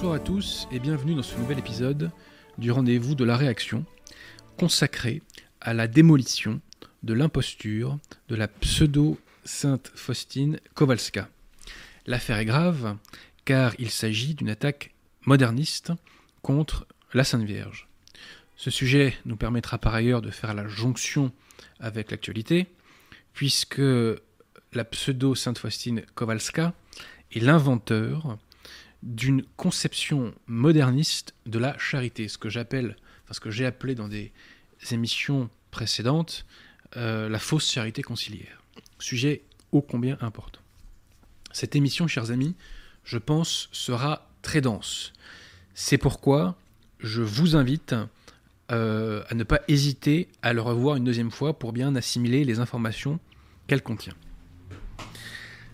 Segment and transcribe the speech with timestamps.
[0.00, 2.10] Bonsoir à tous et bienvenue dans ce nouvel épisode
[2.56, 3.84] du rendez-vous de la réaction
[4.56, 5.20] consacré
[5.60, 6.62] à la démolition
[7.02, 11.28] de l'imposture de la pseudo-sainte Faustine Kowalska.
[12.06, 12.96] L'affaire est grave
[13.44, 14.94] car il s'agit d'une attaque
[15.26, 15.92] moderniste
[16.40, 17.86] contre la Sainte Vierge.
[18.56, 21.30] Ce sujet nous permettra par ailleurs de faire la jonction
[21.78, 22.68] avec l'actualité
[23.34, 23.82] puisque
[24.72, 26.72] la pseudo-sainte Faustine Kowalska
[27.32, 28.38] est l'inventeur
[29.02, 34.08] d'une conception moderniste de la charité, ce que j'appelle, enfin ce que j'ai appelé dans
[34.08, 34.32] des
[34.90, 36.44] émissions précédentes,
[36.96, 38.62] euh, la fausse charité conciliaire.
[38.98, 40.60] Sujet ô combien important.
[41.52, 42.54] Cette émission, chers amis,
[43.04, 45.12] je pense, sera très dense.
[45.74, 46.56] C'est pourquoi
[46.98, 47.94] je vous invite
[48.70, 52.60] euh, à ne pas hésiter à le revoir une deuxième fois pour bien assimiler les
[52.60, 53.18] informations
[53.66, 54.14] qu'elle contient.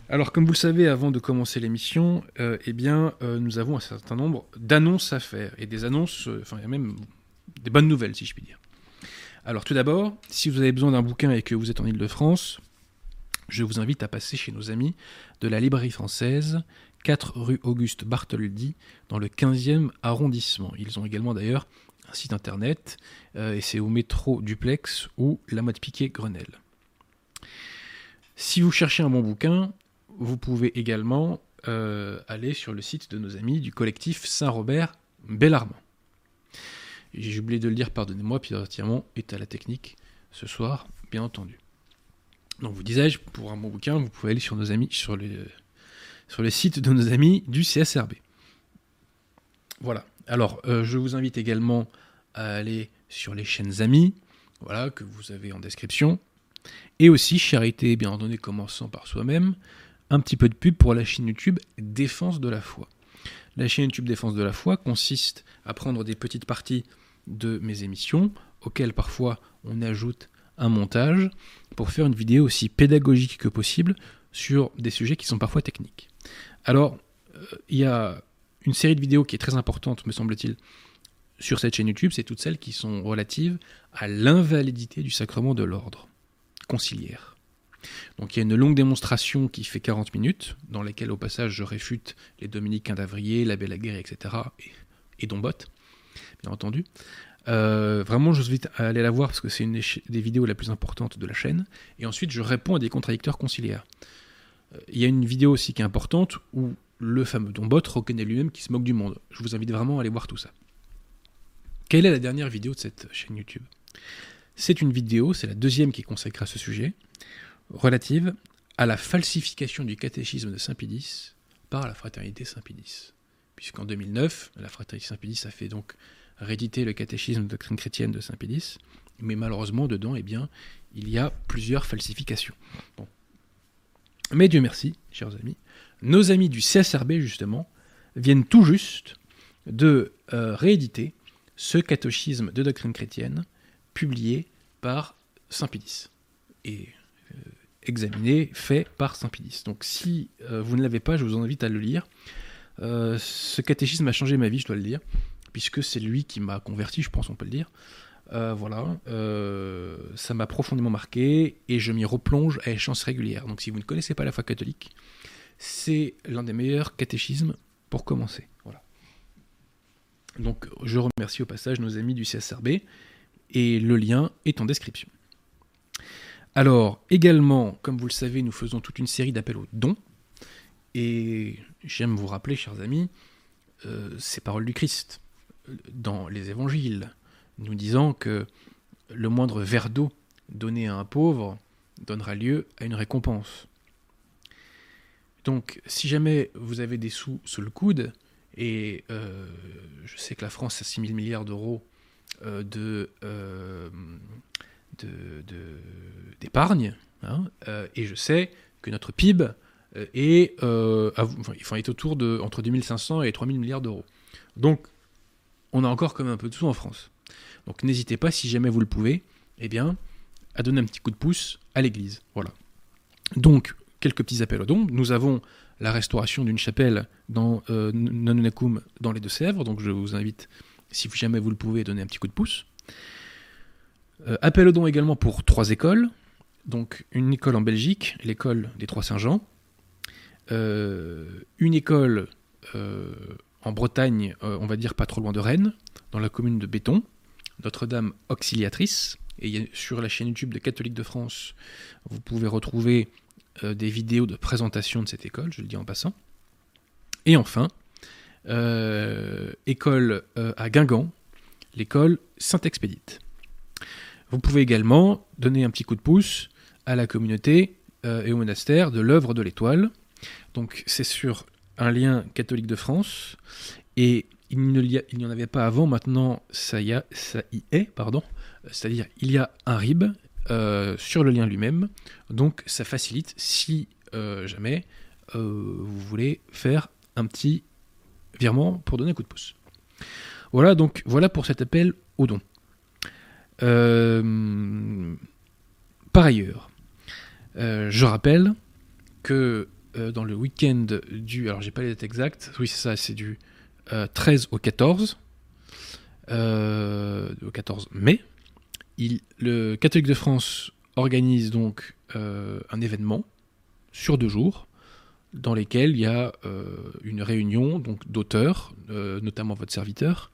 [0.09, 3.81] Alors, comme vous le savez, avant de commencer l'émission, euh, eh euh, nous avons un
[3.81, 6.95] certain nombre d'annonces à faire et des annonces, euh, enfin, il y a même
[7.61, 8.61] des bonnes nouvelles, si je puis dire.
[9.45, 12.61] Alors, tout d'abord, si vous avez besoin d'un bouquin et que vous êtes en Ile-de-France,
[13.49, 14.95] je vous invite à passer chez nos amis
[15.41, 16.63] de la Librairie française,
[17.03, 18.77] 4 rue Auguste Bartholdi,
[19.09, 20.73] dans le 15e arrondissement.
[20.79, 21.67] Ils ont également d'ailleurs
[22.09, 22.97] un site internet,
[23.37, 26.61] et c'est au métro Duplex ou la mode piquet Grenelle.
[28.37, 29.73] Si vous cherchez un bon bouquin,
[30.19, 34.93] vous pouvez également euh, aller sur le site de nos amis du collectif Saint-Robert
[35.29, 35.75] Bellarmont.
[37.15, 39.97] J'ai oublié de le dire, pardonnez-moi, Pierre Tirmont est à la technique
[40.33, 41.59] ce soir, bien entendu.
[42.61, 45.47] Donc vous disais-je, pour un bon bouquin, vous pouvez aller sur nos amis, sur le,
[46.29, 48.15] sur site de nos amis du CSRB.
[49.81, 50.05] Voilà.
[50.27, 51.87] Alors, euh, je vous invite également
[52.35, 54.15] à aller sur les chaînes amis,
[54.61, 56.19] voilà, que vous avez en description.
[56.99, 59.55] Et aussi, charité, bien entendu, commençant par soi-même,
[60.11, 62.89] un petit peu de pub pour la chaîne YouTube Défense de la foi.
[63.57, 66.85] La chaîne YouTube Défense de la foi consiste à prendre des petites parties
[67.27, 70.29] de mes émissions, auxquelles parfois on ajoute
[70.59, 71.31] un montage,
[71.75, 73.95] pour faire une vidéo aussi pédagogique que possible
[74.33, 76.09] sur des sujets qui sont parfois techniques.
[76.65, 76.99] Alors,
[77.35, 78.23] euh, il y a
[78.63, 80.57] une série de vidéos qui est très importante, me semble-t-il,
[81.39, 83.59] sur cette chaîne YouTube, c'est toutes celles qui sont relatives
[83.93, 86.09] à l'invalidité du sacrement de l'ordre
[86.69, 87.36] conciliaire.
[88.19, 91.53] Donc il y a une longue démonstration qui fait 40 minutes, dans laquelle au passage
[91.53, 94.35] je réfute les Dominicains d'Avrier, l'abbé Laguerre, etc.
[94.61, 94.73] et,
[95.21, 95.53] et Dombot,
[96.43, 96.85] bien entendu.
[97.49, 100.47] Euh, vraiment, je vous invite à aller la voir parce que c'est une des vidéos
[100.47, 101.67] la plus importante de la chaîne.
[101.99, 103.87] Et ensuite, je réponds à des contradicteurs conciliaires.
[104.75, 108.25] Euh, il y a une vidéo aussi qui est importante où le fameux Dombot reconnaît
[108.25, 109.19] lui-même qu'il se moque du monde.
[109.31, 110.51] Je vous invite vraiment à aller voir tout ça.
[111.89, 113.63] Quelle est la dernière vidéo de cette chaîne YouTube?
[114.57, 116.95] C'est une vidéo, c'est la deuxième qui est consacrée à ce sujet,
[117.71, 118.35] relative
[118.79, 121.33] à la falsification du catéchisme de Saint-Pédis
[121.71, 123.13] par la fraternité Saint-Pédis.
[123.57, 125.95] Puisqu'en 2009, la fraternité Saint-Pédis a fait donc
[126.39, 128.79] rééditer le catéchisme de doctrine chrétienne de Saint-Pédis,
[129.21, 130.49] mais malheureusement, dedans, eh bien,
[130.95, 132.55] il y a plusieurs falsifications.
[132.97, 133.09] Bon.
[134.33, 135.57] Mais Dieu merci, chers amis,
[136.03, 137.71] nos amis du CSRB, justement,
[138.17, 139.15] viennent tout juste
[139.67, 141.15] de euh, rééditer
[141.57, 143.45] ce catéchisme de doctrine chrétienne
[143.95, 144.47] publié
[144.81, 145.17] par
[145.49, 146.09] Saint-Pédis.
[146.65, 146.89] Et
[147.89, 149.63] examiné, fait par Saint-Pédis.
[149.65, 152.07] Donc si euh, vous ne l'avez pas, je vous invite à le lire.
[152.83, 155.01] Euh, ce catéchisme a changé ma vie, je dois le dire,
[155.53, 157.71] puisque c'est lui qui m'a converti, je pense on peut le dire.
[158.33, 158.99] Euh, voilà,
[160.17, 163.47] ça m'a profondément marqué et je m'y replonge à échéance régulière.
[163.47, 164.91] Donc si vous ne connaissez pas la foi catholique,
[165.59, 167.57] c'est l'un des meilleurs catéchismes
[167.89, 168.49] pour commencer.
[168.65, 168.83] Voilà.
[170.39, 172.69] Donc je remercie au passage nos amis du CSRB
[173.51, 175.09] et le lien est en description.
[176.57, 179.95] Alors, également, comme vous le savez, nous faisons toute une série d'appels aux dons.
[180.95, 183.11] Et j'aime vous rappeler, chers amis,
[183.85, 185.21] euh, ces paroles du Christ
[185.93, 187.11] dans les évangiles,
[187.59, 188.47] nous disant que
[189.11, 190.11] le moindre verre d'eau
[190.49, 191.59] donné à un pauvre
[192.01, 193.67] donnera lieu à une récompense.
[195.45, 198.15] Donc, si jamais vous avez des sous sous le coude,
[198.57, 199.47] et euh,
[200.07, 201.87] je sais que la France a 6 000 milliards d'euros
[202.47, 203.11] euh, de,
[206.41, 208.51] d'épargne, de, hein, euh, et je sais
[208.83, 209.49] que notre PIB
[209.97, 211.11] euh, est, euh,
[211.75, 214.05] est autour de entre 2500 et 3000 milliards d'euros.
[214.57, 214.87] Donc,
[215.73, 217.11] on a encore comme un peu de sous en France.
[217.67, 219.23] Donc, n'hésitez pas, si jamais vous le pouvez,
[219.59, 219.97] eh bien,
[220.55, 222.21] à donner un petit coup de pouce à l'Église.
[222.35, 222.51] Voilà.
[223.37, 224.87] Donc, quelques petits appels aux dons.
[224.91, 225.41] Nous avons
[225.81, 229.65] la restauration d'une chapelle dans euh, dans les Deux-Sèvres.
[229.65, 230.49] Donc, je vous invite,
[230.91, 232.67] si jamais vous le pouvez, à donner un petit coup de pouce.
[234.27, 236.09] Euh, appel aux dons également pour trois écoles.
[236.65, 239.41] Donc une école en Belgique, l'école des Trois Saint-Jean.
[240.51, 241.27] Euh,
[241.59, 242.29] une école
[242.75, 243.15] euh,
[243.63, 245.73] en Bretagne, on va dire pas trop loin de Rennes,
[246.13, 247.03] dans la commune de Béton,
[247.65, 249.17] Notre-Dame Auxiliatrice.
[249.39, 251.55] Et sur la chaîne YouTube de Catholique de France,
[252.09, 253.09] vous pouvez retrouver
[253.63, 256.15] des vidéos de présentation de cette école, je le dis en passant.
[257.27, 257.69] Et enfin,
[259.67, 261.11] école à Guingamp,
[261.75, 263.21] l'école Saint-Expédite.
[264.31, 266.49] Vous pouvez également donner un petit coup de pouce
[266.85, 269.91] à la communauté euh, et au monastère de l'œuvre de l'étoile.
[270.55, 271.47] Donc c'est sur
[271.79, 273.37] un lien catholique de France
[273.97, 278.23] et il n'y en avait pas avant, maintenant ça y, est, pardon.
[278.71, 280.05] C'est-à-dire il y a un RIB
[280.51, 281.89] euh, sur le lien lui-même,
[282.31, 284.85] donc ça facilite si euh, jamais
[285.35, 287.65] vous voulez faire un petit
[288.39, 289.57] virement pour donner un coup de pouce.
[290.53, 292.41] Voilà donc voilà pour cet appel au don.
[293.63, 295.15] Euh,
[296.13, 296.71] par ailleurs,
[297.57, 298.55] euh, je rappelle
[299.23, 301.49] que euh, dans le week-end du.
[301.49, 302.53] Alors, j'ai pas les dates exactes.
[302.59, 303.39] Oui, c'est ça, c'est du
[304.15, 305.19] 13 au 14.
[306.29, 308.21] au 14 mai.
[309.39, 313.25] Le Catholique de France organise donc un événement
[313.93, 314.67] sur deux jours
[315.35, 316.33] dans lesquels il y a
[317.05, 320.33] une réunion donc d'auteurs, notamment votre serviteur,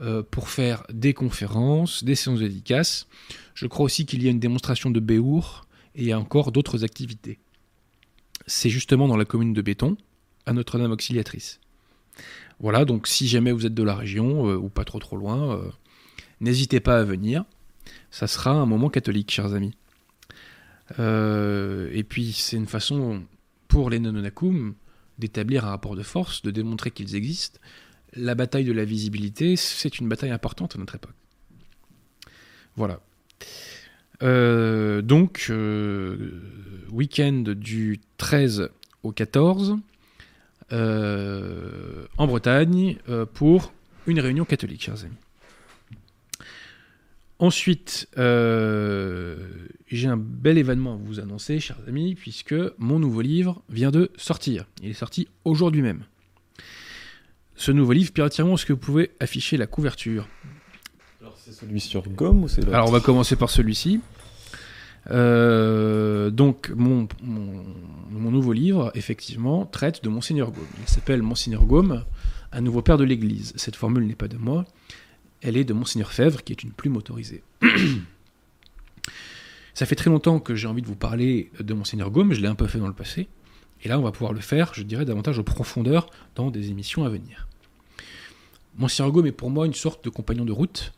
[0.00, 3.08] euh, pour faire des conférences, des séances dédicaces.
[3.54, 5.66] Je crois aussi qu'il y a une démonstration de Béour
[5.96, 7.40] et encore d'autres activités.
[8.46, 9.96] C'est justement dans la commune de Béton,
[10.46, 11.58] à Notre-Dame Auxiliatrice.
[12.60, 15.56] Voilà, donc si jamais vous êtes de la région euh, ou pas trop trop loin,
[15.56, 15.70] euh,
[16.40, 17.44] n'hésitez pas à venir.
[18.10, 19.74] Ça sera un moment catholique, chers amis.
[20.98, 23.22] et puis c'est une façon
[23.66, 24.74] pour les Nononacum
[25.18, 27.58] d'établir un rapport de force, de démontrer qu'ils existent,
[28.14, 31.14] la bataille de la visibilité, c'est une bataille importante à notre époque.
[32.76, 33.00] Voilà.
[34.22, 36.40] Euh, donc, euh,
[36.90, 38.70] week-end du 13
[39.02, 39.76] au 14
[40.72, 42.96] euh, en Bretagne
[43.34, 43.72] pour
[44.06, 45.14] une réunion catholique, chers amis.
[47.40, 53.92] Ensuite, j'ai un bel événement à vous annoncer, chers amis, puisque mon nouveau livre vient
[53.92, 54.66] de sortir.
[54.82, 56.04] Il est sorti aujourd'hui même
[57.58, 58.12] ce nouveau livre.
[58.12, 60.26] Pierre est-ce que vous pouvez afficher la couverture
[61.20, 64.00] Alors, c'est celui sur gomme ou c'est Alors, on va commencer par celui-ci.
[65.10, 70.66] Euh, donc, mon, mon, nouveau livre, effectivement, traite de Monseigneur Gaume.
[70.80, 72.04] Il s'appelle Monseigneur Gaume,
[72.52, 73.52] un nouveau père de l'Église.
[73.56, 74.64] Cette formule n'est pas de moi,
[75.42, 77.42] elle est de Monseigneur Fèvre, qui est une plume autorisée.
[79.74, 82.48] Ça fait très longtemps que j'ai envie de vous parler de Monseigneur Gaume, je l'ai
[82.48, 83.28] un peu fait dans le passé.
[83.82, 87.04] Et là, on va pouvoir le faire, je dirais, davantage en profondeur dans des émissions
[87.04, 87.47] à venir.
[88.78, 90.92] Mon Gaume est pour moi une sorte de compagnon de route,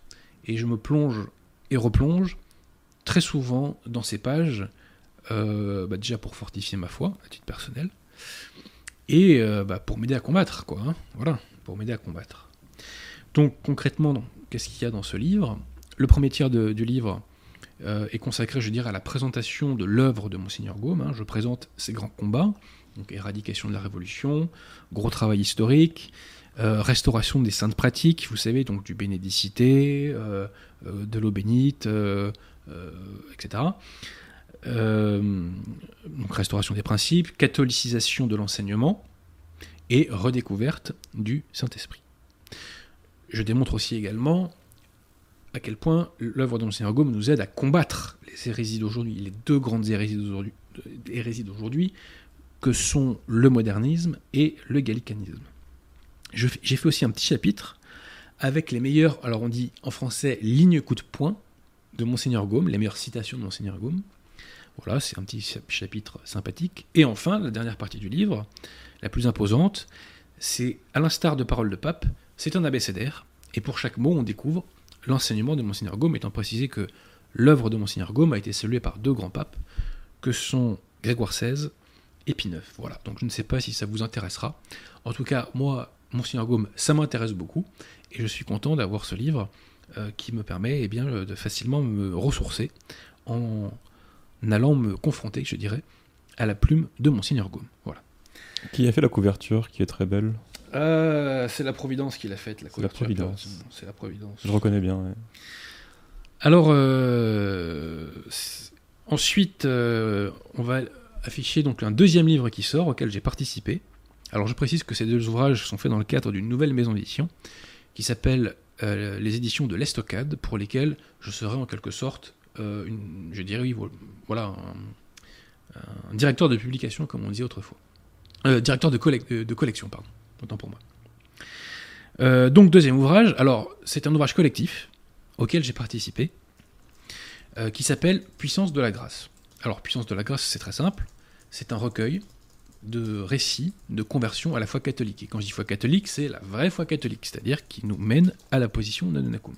[0.44, 1.26] et je me plonge
[1.70, 2.36] et replonge
[3.04, 4.68] très souvent dans ces pages,
[5.30, 7.88] euh, bah, déjà pour fortifier ma foi, à titre personnel,
[9.08, 10.80] et euh, bah, pour m'aider à combattre, quoi.
[10.86, 10.94] Hein.
[11.14, 12.50] voilà, pour m'aider à combattre.
[13.32, 15.58] Donc concrètement, qu'est-ce qu'il y a dans ce livre?
[15.96, 17.22] Le premier tiers du livre
[17.84, 21.00] euh, est consacré, je dirais, à la présentation de l'œuvre de Monseigneur Gaume.
[21.00, 21.12] Hein.
[21.14, 22.52] Je présente ses grands combats,
[22.96, 24.50] donc éradication de la Révolution,
[24.92, 26.12] gros travail historique,
[26.60, 30.46] euh, restauration des saintes pratiques, vous savez, donc du bénédicité, euh,
[30.84, 31.88] de l'eau bénite,
[33.32, 33.62] etc.
[34.64, 39.04] donc restauration des principes, catholicisation de l'enseignement
[39.90, 42.00] et redécouverte du Saint-Esprit.
[43.28, 44.52] Je démontre aussi également
[45.54, 49.32] à quel point l'œuvre de Monseigneur Gaume nous aide à combattre les hérésies d'aujourd'hui, les
[49.46, 51.92] deux grandes hérésies d'aujourd'hui,
[52.60, 55.40] que sont le modernisme et le gallicanisme.
[56.32, 57.78] J'ai fait aussi un petit chapitre
[58.38, 61.36] avec les meilleures, alors on dit en français, lignes coup de poing
[61.98, 64.00] de Monseigneur Gaume, les meilleures citations de Monseigneur Gaume.
[64.82, 66.86] Voilà, c'est un petit chapitre sympathique.
[66.94, 68.46] Et enfin, la dernière partie du livre,
[69.02, 69.86] la plus imposante,
[70.38, 72.06] c'est à l'instar de Paroles de Pape,
[72.36, 73.26] c'est un abécédaire.
[73.54, 74.64] Et pour chaque mot, on découvre
[75.06, 76.86] l'enseignement de Monseigneur Gaume, étant précisé que
[77.34, 79.56] l'œuvre de Monseigneur Gaume a été saluée par deux grands papes,
[80.22, 81.68] que sont Grégoire XVI
[82.26, 82.60] et Pie IX.
[82.78, 84.60] Voilà, donc je ne sais pas si ça vous intéressera.
[85.04, 87.64] En tout cas, moi, Monseigneur Gaume, ça m'intéresse beaucoup,
[88.12, 89.48] et je suis content d'avoir ce livre
[89.96, 92.70] euh, qui me permet eh bien, de facilement me ressourcer
[93.26, 93.70] en
[94.50, 95.82] allant me confronter, je dirais,
[96.36, 97.66] à la plume de Monseigneur Gaume.
[97.84, 98.02] Voilà.
[98.72, 100.34] Qui a fait la couverture, qui est très belle
[100.72, 103.48] euh, c'est la Providence qui l'a faite, la Providence.
[103.70, 104.38] C'est la Providence.
[104.44, 105.16] Je reconnais bien.
[106.40, 108.06] Alors, euh,
[109.08, 110.82] ensuite, on va
[111.24, 113.80] afficher donc un deuxième livre qui sort, auquel j'ai participé.
[114.32, 116.92] Alors, je précise que ces deux ouvrages sont faits dans le cadre d'une nouvelle maison
[116.92, 117.28] d'édition
[117.94, 123.42] qui s'appelle les éditions de l'Estocade, pour lesquelles je serai en quelque sorte, une, je
[123.42, 123.76] dirais oui,
[124.26, 124.54] voilà,
[125.74, 127.76] un, directeur de publication, comme on disait autrefois.
[128.44, 130.06] directeur de, collection, pardon
[130.42, 130.78] autant pour moi.
[132.20, 134.88] Euh, donc deuxième ouvrage, alors c'est un ouvrage collectif
[135.38, 136.30] auquel j'ai participé,
[137.58, 139.30] euh, qui s'appelle Puissance de la grâce.
[139.62, 141.06] Alors Puissance de la grâce, c'est très simple,
[141.50, 142.20] c'est un recueil
[142.82, 145.22] de récits de conversion à la foi catholique.
[145.22, 148.32] Et quand je dis foi catholique, c'est la vraie foi catholique, c'est-à-dire qui nous mène
[148.50, 149.52] à la position d'Anunnakun.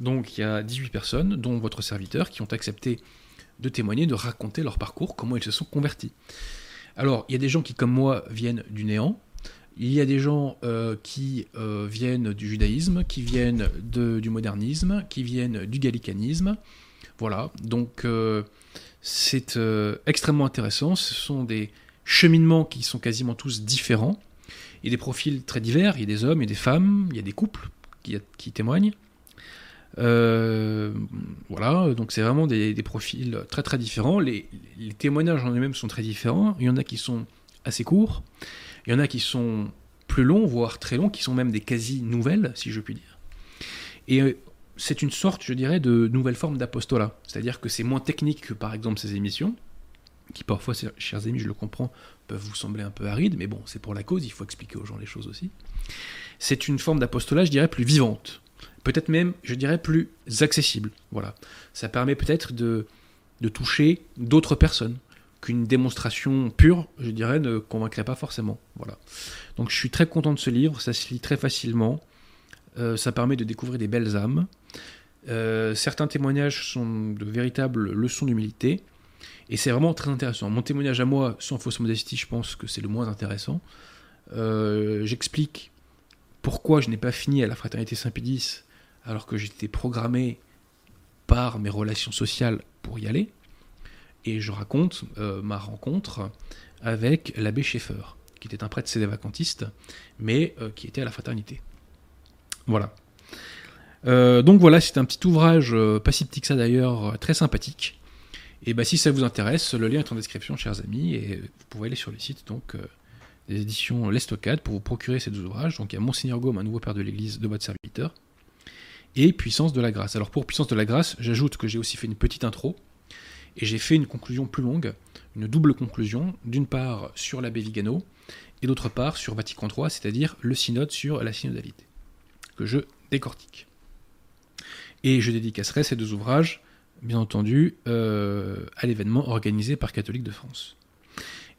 [0.00, 2.98] Donc il y a 18 personnes, dont votre serviteur, qui ont accepté
[3.60, 6.12] de témoigner, de raconter leur parcours, comment ils se sont convertis.
[6.96, 9.18] Alors, il y a des gens qui, comme moi, viennent du néant.
[9.78, 14.28] Il y a des gens euh, qui euh, viennent du judaïsme, qui viennent de- du
[14.28, 16.56] modernisme, qui viennent du gallicanisme.
[17.18, 18.42] Voilà, donc euh,
[19.00, 19.58] c'est
[20.06, 20.96] extrêmement intéressant.
[20.96, 21.70] Ce sont des
[22.04, 24.18] cheminements qui sont quasiment tous différents.
[24.82, 27.06] Il y a des profils très divers, il y a des hommes et des femmes,
[27.10, 27.70] il y a des couples
[28.02, 28.92] qui, témoignent.
[29.98, 30.92] Euh,
[31.48, 34.18] voilà, donc c'est vraiment des, des profils très très différents.
[34.18, 36.56] Les, les témoignages en eux-mêmes sont très différents.
[36.58, 37.26] Il y en a qui sont
[37.64, 38.22] assez courts,
[38.86, 39.70] il y en a qui sont
[40.08, 43.18] plus longs, voire très longs, qui sont même des quasi-nouvelles, si je puis dire.
[44.08, 44.36] Et euh,
[44.76, 47.16] c'est une sorte, je dirais, de nouvelle forme d'apostolat.
[47.26, 49.54] C'est-à-dire que c'est moins technique que par exemple ces émissions,
[50.32, 51.92] qui parfois, chers amis, je le comprends,
[52.26, 54.76] peuvent vous sembler un peu arides, mais bon, c'est pour la cause, il faut expliquer
[54.76, 55.50] aux gens les choses aussi.
[56.38, 58.42] C'est une forme d'apostolat, je dirais, plus vivante
[58.84, 60.08] peut-être même, je dirais, plus
[60.40, 60.90] accessible.
[61.10, 61.34] Voilà.
[61.72, 62.86] Ça permet peut-être de,
[63.40, 64.96] de toucher d'autres personnes
[65.40, 68.60] qu'une démonstration pure, je dirais, ne convaincrait pas forcément.
[68.76, 68.98] Voilà.
[69.56, 72.00] Donc je suis très content de ce livre, ça se lit très facilement,
[72.78, 74.46] euh, ça permet de découvrir des belles âmes.
[75.28, 78.82] Euh, certains témoignages sont de véritables leçons d'humilité,
[79.52, 80.48] et c'est vraiment très intéressant.
[80.48, 83.60] Mon témoignage à moi, sans fausse modestie, je pense que c'est le moins intéressant.
[84.32, 85.72] Euh, J'explique
[86.40, 88.62] pourquoi je n'ai pas fini à la fraternité Saint-Pédis
[89.04, 90.40] alors que j'étais programmé
[91.26, 93.28] par mes relations sociales pour y aller.
[94.24, 96.30] Et je raconte euh, ma rencontre
[96.80, 99.66] avec l'abbé Schaeffer, qui était un prêtre sédévacantiste,
[100.18, 101.60] mais euh, qui était à la fraternité.
[102.66, 102.94] Voilà.
[104.04, 108.00] Donc voilà, c'est un petit ouvrage, pas si petit que ça d'ailleurs, très sympathique.
[108.64, 111.66] Et bah, si ça vous intéresse, le lien est en description, chers amis, et vous
[111.68, 112.76] pouvez aller sur le site donc,
[113.48, 115.78] des éditions L'Estocade pour vous procurer ces deux ouvrages.
[115.78, 118.14] Donc il y a Monseigneur Gaume, un nouveau père de l'Église de votre serviteur,
[119.16, 120.16] et Puissance de la grâce.
[120.16, 122.76] Alors pour Puissance de la grâce, j'ajoute que j'ai aussi fait une petite intro,
[123.56, 124.94] et j'ai fait une conclusion plus longue,
[125.36, 128.02] une double conclusion, d'une part sur l'abbé Vigano,
[128.62, 131.84] et d'autre part sur Vatican III, c'est-à-dire le synode sur la synodalité,
[132.56, 132.78] que je
[133.10, 133.66] décortique.
[135.02, 136.62] Et je dédicacerai ces deux ouvrages,
[137.02, 140.76] bien entendu, euh, à l'événement organisé par Catholique de France.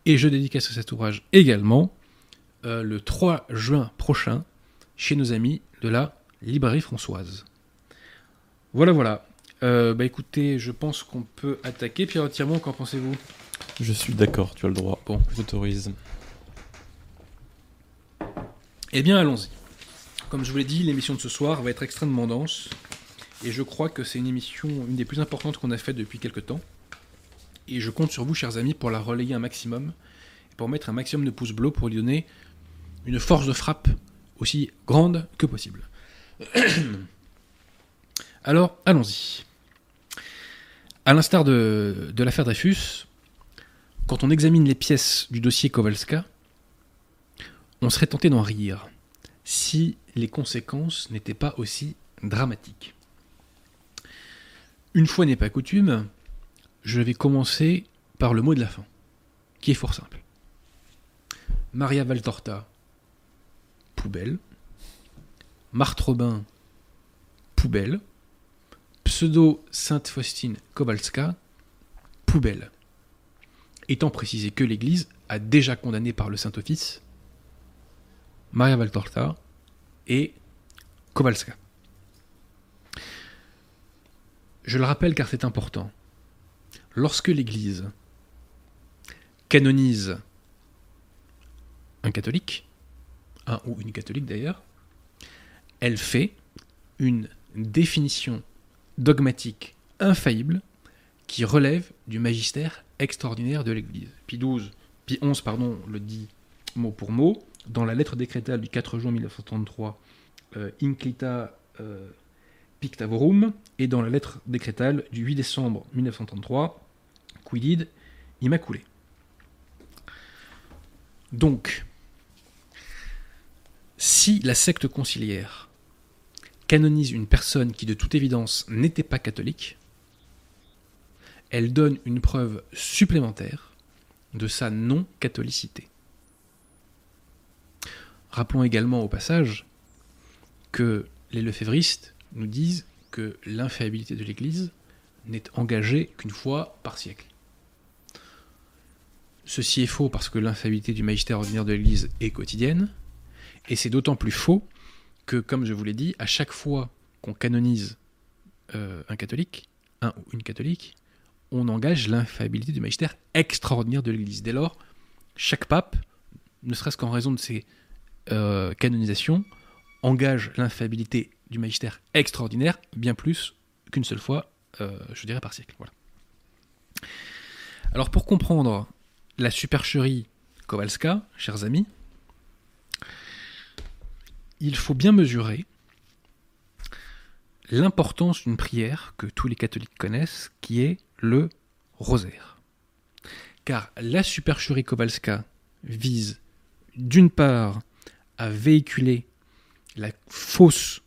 [0.05, 1.93] Et je dédicace cet ouvrage également
[2.65, 4.43] euh, le 3 juin prochain
[4.95, 7.45] chez nos amis de la Librairie Françoise.
[8.73, 9.25] Voilà, voilà.
[9.62, 12.05] Euh, bah écoutez, je pense qu'on peut attaquer.
[12.05, 12.29] Pierre
[12.62, 13.15] qu'en pensez-vous?
[13.79, 15.00] Je suis d'accord, tu as le droit.
[15.05, 15.91] Bon, j'autorise.
[18.91, 19.50] Eh bien, allons-y.
[20.29, 22.69] Comme je vous l'ai dit, l'émission de ce soir va être extrêmement dense.
[23.45, 26.19] Et je crois que c'est une émission, une des plus importantes qu'on a faites depuis
[26.19, 26.62] quelques temps.
[27.67, 29.91] Et je compte sur vous, chers amis, pour la relayer un maximum.
[30.51, 32.25] Et pour mettre un maximum de pouces bleus pour lui donner
[33.05, 33.89] une force de frappe
[34.39, 35.81] aussi grande que possible.
[38.45, 39.43] Alors, allons-y.
[41.05, 43.07] À l'instar de, de l'affaire Dreyfus,
[44.07, 46.25] quand on examine les pièces du dossier Kowalska,
[47.81, 48.88] on serait tenté d'en rire
[49.43, 52.93] si les conséquences n'étaient pas aussi dramatiques.
[54.95, 56.07] Une fois n'est pas coutume,
[56.83, 57.85] je vais commencer
[58.19, 58.85] par le mot de la fin,
[59.59, 60.21] qui est fort simple.
[61.73, 62.67] Maria Valtorta,
[63.95, 64.38] poubelle.
[65.71, 66.43] Marthe Robin,
[67.55, 68.00] poubelle.
[69.03, 71.35] Pseudo Sainte Faustine Kowalska,
[72.27, 72.69] poubelle.
[73.88, 77.01] Étant précisé que l'Église a déjà condamné par le Saint-Office
[78.51, 79.35] Maria Valtorta
[80.07, 80.33] et
[81.15, 81.55] Kowalska.
[84.63, 85.91] Je le rappelle car c'est important.
[86.96, 87.86] Lorsque l'Église
[89.50, 90.17] canonise
[92.03, 92.67] un catholique,
[93.48, 94.62] un ou une catholique d'ailleurs,
[95.79, 96.34] elle fait
[97.00, 98.41] une définition
[98.98, 100.62] dogmatique infaillible
[101.27, 104.10] qui relève du magistère extraordinaire de l'Église.
[104.27, 104.72] Pie 12,
[105.05, 106.27] Pie 11 pardon, le dit
[106.75, 110.00] mot pour mot dans la lettre décrétale du 4 juin 1933
[110.58, 112.10] euh, Inclita euh,
[112.83, 116.85] Pictavorum et dans la lettre décrétale du 8 décembre 1933
[117.45, 117.87] Quidid
[118.41, 118.83] Immaculé.
[121.31, 121.85] Donc,
[123.97, 125.69] si la secte conciliaire
[126.67, 129.77] canonise une personne qui de toute évidence n'était pas catholique,
[131.51, 133.71] elle donne une preuve supplémentaire
[134.33, 135.87] de sa non-catholicité.
[138.29, 139.65] Rappelons également au passage
[140.73, 144.71] que les lefévristes nous disent que l'infaillibilité de l'Église
[145.25, 147.25] n'est engagée qu'une fois par siècle.
[149.45, 152.89] Ceci est faux parce que l'infaillibilité du magistère ordinaire de l'Église est quotidienne,
[153.69, 154.67] et c'est d'autant plus faux
[155.25, 156.89] que, comme je vous l'ai dit, à chaque fois
[157.21, 157.97] qu'on canonise
[158.75, 159.69] euh, un catholique,
[160.01, 160.95] un ou une catholique,
[161.51, 164.43] on engage l'infaillibilité du magistère extraordinaire de l'Église.
[164.43, 164.77] Dès lors,
[165.35, 165.95] chaque pape,
[166.63, 167.65] ne serait-ce qu'en raison de ses
[168.31, 169.43] euh, canonisations,
[170.01, 173.55] engage l'infaillibilité du magistère extraordinaire bien plus
[173.91, 175.75] qu'une seule fois, euh, je dirais par siècle.
[175.77, 175.93] Voilà.
[177.93, 178.88] Alors pour comprendre
[179.38, 180.27] la supercherie
[180.65, 181.86] Kowalska, chers amis,
[184.60, 185.65] il faut bien mesurer
[187.69, 191.50] l'importance d'une prière que tous les catholiques connaissent, qui est le
[192.00, 192.62] rosaire.
[193.63, 195.45] Car la supercherie Kowalska
[195.83, 196.41] vise
[196.95, 197.79] d'une part
[198.39, 199.27] à véhiculer
[199.95, 201.02] la fausse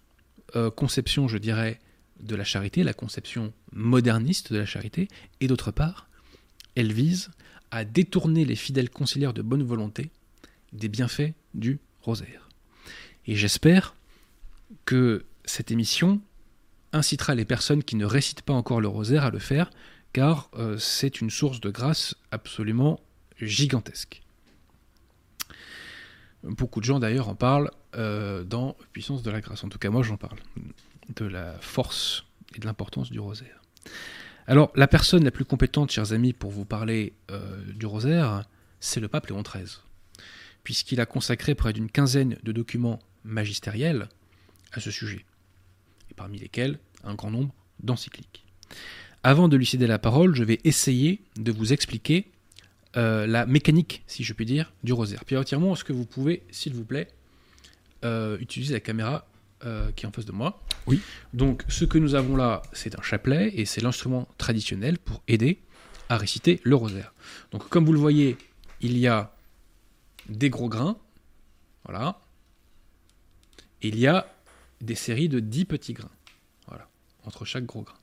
[0.56, 1.78] euh, conception, je dirais,
[2.20, 5.08] de la charité, la conception moderniste de la charité,
[5.40, 6.08] et d'autre part,
[6.74, 7.30] elle vise
[7.70, 10.10] à détourner les fidèles conciliaires de bonne volonté
[10.72, 12.48] des bienfaits du rosaire.
[13.26, 13.94] Et j'espère
[14.84, 16.20] que cette émission
[16.92, 19.70] incitera les personnes qui ne récitent pas encore le rosaire à le faire,
[20.12, 23.00] car euh, c'est une source de grâce absolument
[23.40, 24.22] gigantesque.
[26.42, 29.64] Beaucoup de gens d'ailleurs en parlent euh, dans Puissance de la grâce.
[29.64, 30.38] En tout cas, moi j'en parle.
[31.14, 33.62] De la force et de l'importance du rosaire.
[34.48, 38.44] Alors, la personne la plus compétente, chers amis, pour vous parler euh, du rosaire,
[38.80, 39.78] c'est le pape Léon XIII.
[40.62, 44.08] Puisqu'il a consacré près d'une quinzaine de documents magistériels
[44.72, 45.24] à ce sujet.
[46.10, 48.44] Et parmi lesquels, un grand nombre d'encycliques.
[49.22, 52.30] Avant de lui céder la parole, je vais essayer de vous expliquer
[52.96, 55.24] euh, la mécanique, si je puis dire, du rosaire.
[55.24, 57.08] Pierre Tiremont, est-ce que vous pouvez, s'il vous plaît,
[58.04, 59.26] euh, utiliser la caméra
[59.64, 61.00] euh, qui est en face de moi Oui.
[61.32, 65.60] Donc, ce que nous avons là, c'est un chapelet et c'est l'instrument traditionnel pour aider
[66.08, 67.14] à réciter le rosaire.
[67.52, 68.36] Donc, comme vous le voyez,
[68.80, 69.34] il y a
[70.28, 70.98] des gros grains,
[71.84, 72.20] voilà.
[73.80, 74.32] il y a
[74.80, 76.10] des séries de 10 petits grains,
[76.66, 76.88] voilà,
[77.24, 77.96] entre chaque gros grain.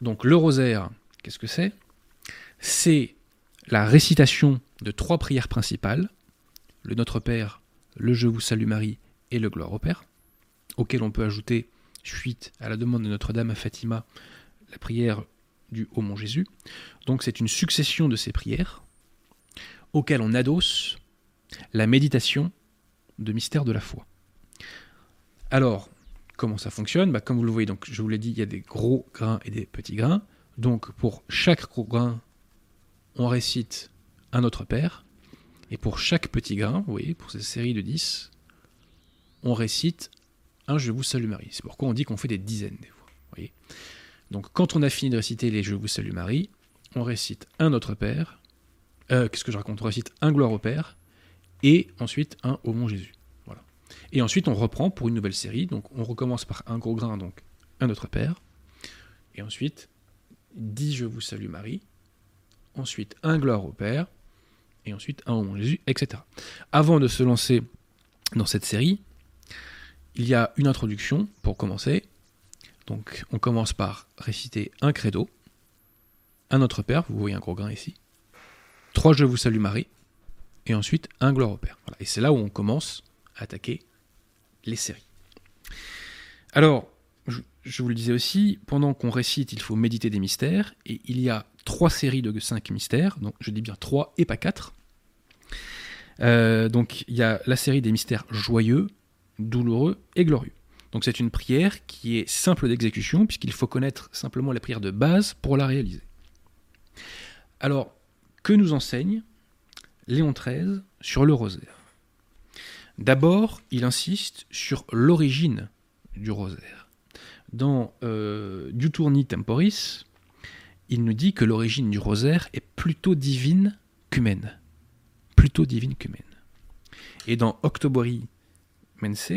[0.00, 0.90] Donc, le rosaire,
[1.22, 1.72] qu'est-ce que c'est?
[2.60, 3.14] C'est
[3.66, 6.08] la récitation de trois prières principales,
[6.82, 7.59] le Notre Père,
[8.00, 8.98] le Je vous salue Marie
[9.30, 10.04] et le Gloire au Père,
[10.76, 11.68] auquel on peut ajouter,
[12.02, 14.06] suite à la demande de Notre-Dame à Fatima,
[14.72, 15.22] la prière
[15.70, 16.46] du Ô mon Jésus.
[17.06, 18.82] Donc c'est une succession de ces prières
[19.92, 20.96] auxquelles on adosse
[21.72, 22.50] la méditation
[23.18, 24.06] de mystère de la foi.
[25.50, 25.90] Alors,
[26.36, 27.12] comment ça fonctionne?
[27.12, 29.06] Bah, Comme vous le voyez, donc, je vous l'ai dit, il y a des gros
[29.12, 30.22] grains et des petits grains.
[30.58, 32.20] Donc pour chaque gros grain,
[33.16, 33.90] on récite
[34.32, 35.04] un Notre Père,
[35.70, 38.30] et pour chaque petit grain, vous voyez, pour cette série de 10,
[39.42, 40.10] on récite
[40.66, 41.48] un Je vous salue Marie.
[41.50, 43.06] C'est pourquoi on dit qu'on fait des dizaines des fois.
[43.34, 43.52] Voyez
[44.30, 46.50] Donc quand on a fini de réciter les Je vous salue Marie,
[46.96, 48.40] on récite un Notre Père,
[49.10, 49.80] euh, qu'est-ce que je raconte?
[49.82, 50.96] On récite un Gloire au Père,
[51.62, 53.14] et ensuite un Au mon Jésus.
[53.46, 53.62] Voilà.
[54.12, 57.16] Et ensuite on reprend pour une nouvelle série, donc on recommence par un gros grain,
[57.16, 57.42] donc
[57.80, 58.42] un Notre Père,
[59.36, 59.88] et ensuite
[60.56, 61.80] 10 Je vous salue Marie,
[62.74, 64.06] ensuite un gloire au Père,
[64.86, 66.22] et ensuite un mon Jésus, etc.
[66.72, 67.62] Avant de se lancer
[68.34, 69.00] dans cette série,
[70.14, 72.04] il y a une introduction pour commencer.
[72.86, 75.28] Donc on commence par réciter un credo,
[76.50, 77.94] un Notre Père, vous voyez un gros grain ici,
[78.92, 79.86] trois Je vous salue Marie,
[80.66, 81.78] et ensuite un gloire au Père.
[82.00, 83.02] Et c'est là où on commence
[83.36, 83.82] à attaquer
[84.64, 85.06] les séries.
[86.52, 86.88] Alors,
[87.62, 91.20] je vous le disais aussi, pendant qu'on récite, il faut méditer des mystères, et il
[91.20, 94.74] y a trois séries de cinq mystères, donc je dis bien trois et pas quatre.
[96.20, 98.88] Euh, donc il y a la série des mystères joyeux,
[99.38, 100.52] douloureux et glorieux.
[100.92, 104.90] Donc c'est une prière qui est simple d'exécution, puisqu'il faut connaître simplement la prière de
[104.90, 106.02] base pour la réaliser.
[107.60, 107.94] Alors,
[108.42, 109.22] que nous enseigne
[110.06, 111.76] Léon XIII sur le rosaire?
[112.98, 115.68] D'abord, il insiste sur l'origine
[116.16, 116.79] du rosaire.
[117.52, 120.06] Dans euh, Diuturni Temporis,
[120.88, 123.78] il nous dit que l'origine du rosaire est plutôt divine
[124.10, 124.58] qu'humaine.
[125.36, 126.22] Plutôt divine qu'humaine.
[127.26, 128.26] Et dans Octobori
[129.02, 129.32] Mense,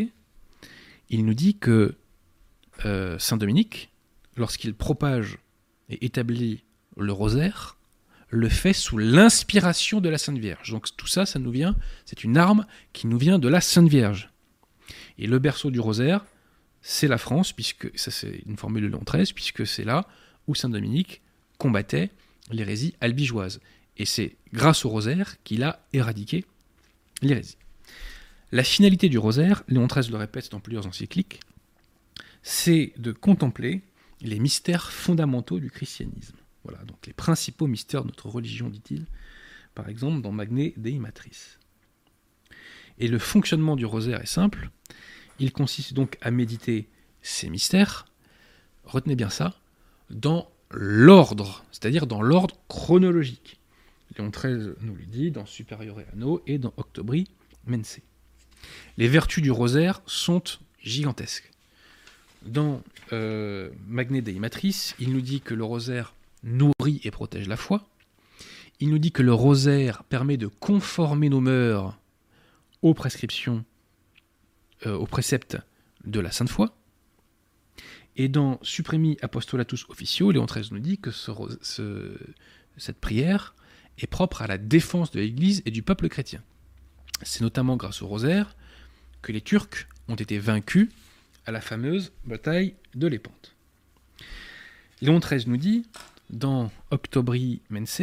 [1.10, 1.96] il nous dit que
[2.86, 3.92] euh, Saint Dominique,
[4.36, 5.38] lorsqu'il propage
[5.90, 6.64] et établit
[6.98, 7.78] le rosaire,
[8.30, 10.72] le fait sous l'inspiration de la Sainte Vierge.
[10.72, 13.90] Donc tout ça, ça nous vient, c'est une arme qui nous vient de la Sainte
[13.90, 14.32] Vierge.
[15.20, 16.26] Et le berceau du rosaire,
[16.84, 20.06] c'est la France, puisque ça c'est une formule de Léon XIII, puisque c'est là
[20.48, 21.22] où Saint Dominique
[21.58, 22.12] combattait
[22.52, 23.62] l'hérésie albigeoise.
[23.98, 26.46] Et c'est grâce au rosaire qu'il a éradiqué
[27.22, 27.58] l'hérésie.
[28.52, 31.40] La finalité du rosaire, Léon XIII le répète dans plusieurs encycliques,
[32.44, 33.82] c'est de contempler
[34.22, 36.36] les mystères fondamentaux du christianisme.
[36.64, 39.06] Voilà, donc les principaux mystères de notre religion, dit-il,
[39.74, 41.58] par exemple dans Magné Dei Matris.
[43.00, 44.70] Et le fonctionnement du rosaire est simple.
[45.40, 46.88] Il consiste donc à méditer
[47.22, 48.06] ces mystères,
[48.86, 49.56] retenez bien ça,
[50.10, 53.60] dans l'ordre, c'est-à-dire dans l'ordre chronologique.
[54.18, 57.28] Léon XIII nous le dit dans Superiore Anno et dans Octobri
[57.66, 58.00] Mense.
[58.98, 60.44] Les vertus du rosaire sont
[60.82, 61.50] gigantesques.
[62.46, 62.82] Dans
[63.14, 64.40] euh, Dei
[65.00, 67.88] il nous dit que le rosaire nourrit et protège la foi.
[68.80, 71.98] Il nous dit que le rosaire permet de conformer nos mœurs
[72.82, 73.64] aux prescriptions,
[74.86, 75.58] euh, aux préceptes
[76.06, 76.76] de la Sainte Foi.
[78.16, 81.10] Et dans Supremi Apostolatus Officio, Léon XIII nous dit que
[82.78, 83.56] cette prière
[83.98, 86.42] est propre à la défense de l'Église et du peuple chrétien.
[87.24, 88.56] C'est notamment grâce au rosaire
[89.22, 90.90] que les Turcs ont été vaincus
[91.46, 93.56] à la fameuse bataille de Lépante.
[95.02, 95.86] Léon XIII nous dit,
[96.30, 98.02] dans Octobri Mense,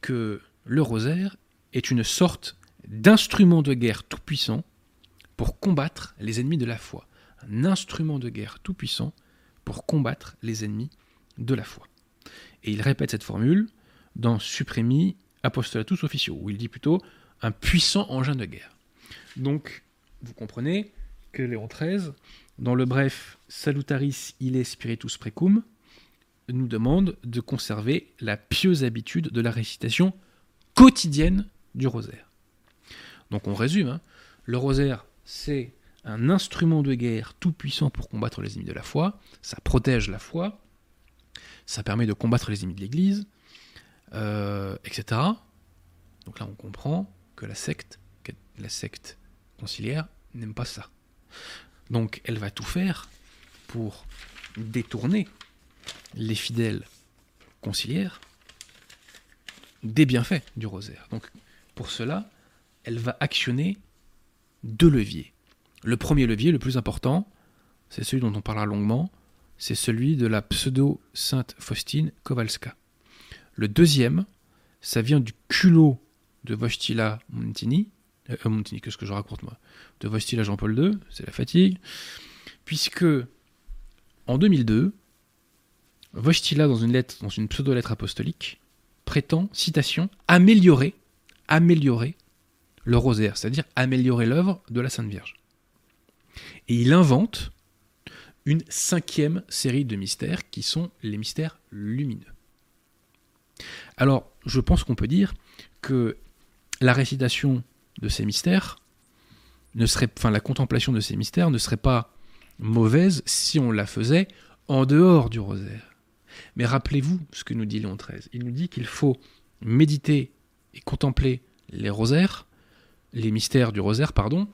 [0.00, 1.36] que le rosaire
[1.72, 4.64] est une sorte d'instrument de guerre tout-puissant
[5.40, 7.08] pour combattre les ennemis de la foi.
[7.48, 9.14] Un instrument de guerre tout-puissant
[9.64, 10.90] pour combattre les ennemis
[11.38, 11.88] de la foi.
[12.62, 13.66] Et il répète cette formule
[14.16, 17.00] dans Supremi Apostolatus Officio, où il dit plutôt
[17.40, 18.76] un puissant engin de guerre.
[19.38, 19.82] Donc,
[20.20, 20.92] vous comprenez
[21.32, 22.12] que Léon XIII,
[22.58, 25.62] dans le bref Salutaris ille spiritus precum,
[26.50, 30.12] nous demande de conserver la pieuse habitude de la récitation
[30.74, 32.30] quotidienne du rosaire.
[33.30, 34.00] Donc on résume, hein.
[34.44, 38.82] le rosaire, c'est un instrument de guerre tout puissant pour combattre les ennemis de la
[38.82, 40.60] foi, ça protège la foi,
[41.66, 43.26] ça permet de combattre les ennemis de l'Église,
[44.14, 45.20] euh, etc.
[46.26, 47.98] Donc là, on comprend que la secte,
[48.58, 49.18] la secte
[49.58, 50.88] conciliaire, n'aime pas ça.
[51.90, 53.08] Donc, elle va tout faire
[53.66, 54.04] pour
[54.56, 55.28] détourner
[56.14, 56.84] les fidèles
[57.60, 58.20] conciliaires
[59.82, 61.06] des bienfaits du rosaire.
[61.10, 61.30] Donc,
[61.74, 62.28] pour cela,
[62.84, 63.78] elle va actionner
[64.64, 65.32] deux leviers.
[65.82, 67.28] Le premier levier, le plus important,
[67.88, 69.10] c'est celui dont on parlera longuement,
[69.58, 72.76] c'est celui de la pseudo-sainte Faustine Kowalska.
[73.54, 74.24] Le deuxième,
[74.80, 75.98] ça vient du culot
[76.44, 77.88] de Vostila Montini,
[78.30, 79.58] euh, Montini, qu'est-ce que je raconte moi?
[80.00, 81.78] De Vostila Jean-Paul II, c'est la fatigue,
[82.64, 83.04] puisque
[84.26, 84.94] en 2002,
[86.12, 88.60] Vostila, dans une lettre, dans une pseudo-lettre apostolique,
[89.04, 90.94] prétend, citation, améliorer,
[91.48, 92.16] améliorer
[92.84, 95.34] le rosaire, c'est-à-dire améliorer l'œuvre de la Sainte Vierge.
[96.68, 97.52] Et il invente
[98.44, 102.32] une cinquième série de mystères qui sont les mystères lumineux.
[103.96, 105.34] Alors, je pense qu'on peut dire
[105.82, 106.16] que
[106.80, 107.62] la récitation
[108.00, 108.78] de ces mystères
[109.74, 112.14] ne serait, enfin la contemplation de ces mystères ne serait pas
[112.58, 114.28] mauvaise si on la faisait
[114.68, 115.94] en dehors du rosaire.
[116.56, 118.28] Mais rappelez-vous ce que nous dit Léon XIII.
[118.32, 119.18] Il nous dit qu'il faut
[119.60, 120.32] méditer
[120.74, 122.46] et contempler les rosaires,
[123.12, 124.48] les mystères du rosaire, pardon,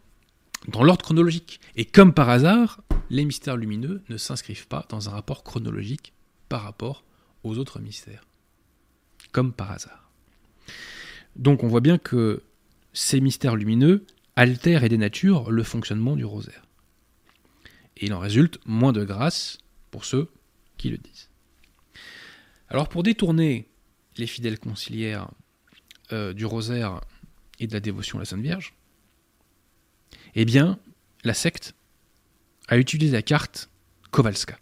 [0.68, 1.60] dans l'ordre chronologique.
[1.76, 6.12] Et comme par hasard, les mystères lumineux ne s'inscrivent pas dans un rapport chronologique
[6.48, 7.04] par rapport
[7.44, 8.24] aux autres mystères
[9.36, 10.10] comme par hasard.
[11.36, 12.42] Donc on voit bien que
[12.94, 16.66] ces mystères lumineux altèrent et dénaturent le fonctionnement du rosaire.
[17.98, 19.58] Et il en résulte moins de grâce
[19.90, 20.30] pour ceux
[20.78, 21.28] qui le disent.
[22.70, 23.68] Alors pour détourner
[24.16, 25.28] les fidèles conciliaires
[26.12, 27.02] euh, du rosaire
[27.58, 28.74] et de la dévotion à la Sainte Vierge,
[30.34, 30.78] eh bien,
[31.24, 31.74] la secte
[32.68, 33.70] a utilisé la carte
[34.10, 34.58] Kowalska.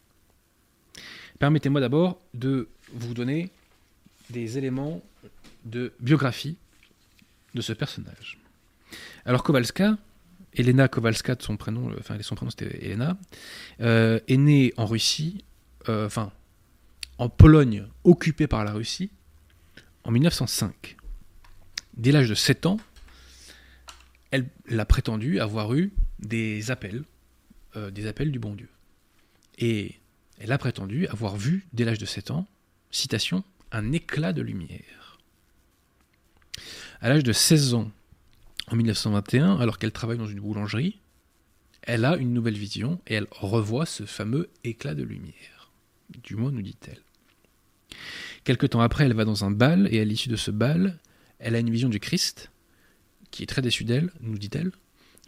[1.39, 3.51] Permettez-moi d'abord de vous donner
[4.31, 5.03] des éléments
[5.65, 6.57] de biographie
[7.55, 8.39] de ce personnage.
[9.25, 9.97] Alors Kowalska,
[10.55, 13.17] Elena Kowalska de son prénom, euh, enfin son prénom c'était Elena,
[13.81, 15.45] euh, est née en Russie,
[15.89, 16.33] euh, enfin
[17.19, 19.11] en Pologne occupée par la Russie,
[20.05, 20.97] en 1905.
[21.97, 22.79] Dès l'âge de 7 ans,
[24.31, 27.05] elle, a prétendu avoir eu des appels,
[27.93, 28.69] des appels du bon Dieu.
[29.59, 29.95] Et
[30.39, 32.47] elle a prétendu avoir vu, dès l'âge de 7 ans,
[32.91, 35.19] citation, un éclat de lumière.
[37.01, 37.91] À l'âge de 16 ans,
[38.69, 40.99] en 1921, alors qu'elle travaille dans une boulangerie,
[41.83, 45.71] elle a une nouvelle vision et elle revoit ce fameux éclat de lumière.
[46.23, 47.03] Du moins, nous dit-elle.
[48.45, 50.99] Quelque temps après, elle va dans un bal et à l'issue de ce bal,
[51.45, 52.51] elle a une vision du Christ
[53.31, 54.73] qui est très déçu d'elle, nous dit-elle,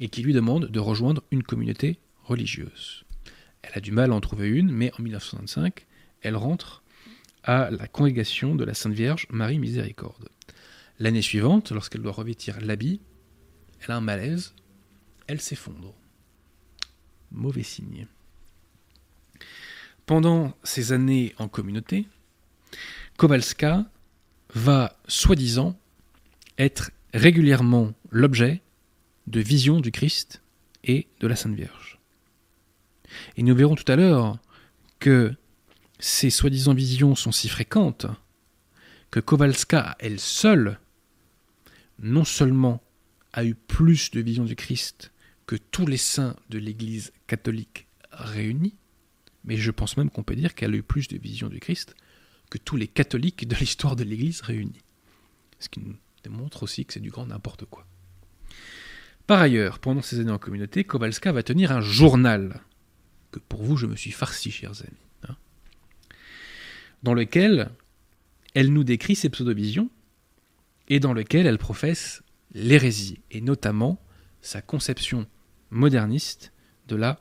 [0.00, 3.05] et qui lui demande de rejoindre une communauté religieuse.
[3.62, 5.87] Elle a du mal à en trouver une, mais en 1925,
[6.22, 6.83] elle rentre
[7.42, 10.31] à la congrégation de la Sainte Vierge Marie Miséricorde.
[10.98, 13.02] L'année suivante, lorsqu'elle doit revêtir l'habit,
[13.83, 14.55] elle a un malaise,
[15.26, 15.92] elle s'effondre.
[17.31, 18.07] Mauvais signe.
[20.07, 22.07] Pendant ces années en communauté,
[23.18, 23.85] Kowalska
[24.55, 25.79] va, soi-disant,
[26.58, 28.62] être régulièrement l'objet
[29.26, 30.42] de visions du Christ
[30.84, 31.98] et de la Sainte Vierge.
[33.36, 34.38] Et nous verrons tout à l'heure
[34.98, 35.34] que
[35.98, 38.06] ces soi-disant visions sont si fréquentes
[39.10, 40.78] que Kowalska, elle seule,
[41.98, 42.82] non seulement
[43.32, 45.12] a eu plus de visions du Christ
[45.46, 48.74] que tous les saints de l'Église catholique réunis,
[49.44, 51.94] mais je pense même qu'on peut dire qu'elle a eu plus de visions du Christ
[52.50, 54.82] que tous les catholiques de l'histoire de l'Église réunis.
[56.28, 57.86] Démontre aussi que c'est du grand n'importe quoi.
[59.26, 62.60] Par ailleurs, pendant ces années en communauté, Kowalska va tenir un journal,
[63.30, 65.36] que pour vous je me suis farci, chers amis, hein,
[67.02, 67.70] dans lequel
[68.54, 69.88] elle nous décrit ses pseudo-visions
[70.88, 72.22] et dans lequel elle professe
[72.54, 74.00] l'hérésie, et notamment
[74.40, 75.26] sa conception
[75.70, 76.52] moderniste
[76.88, 77.20] de la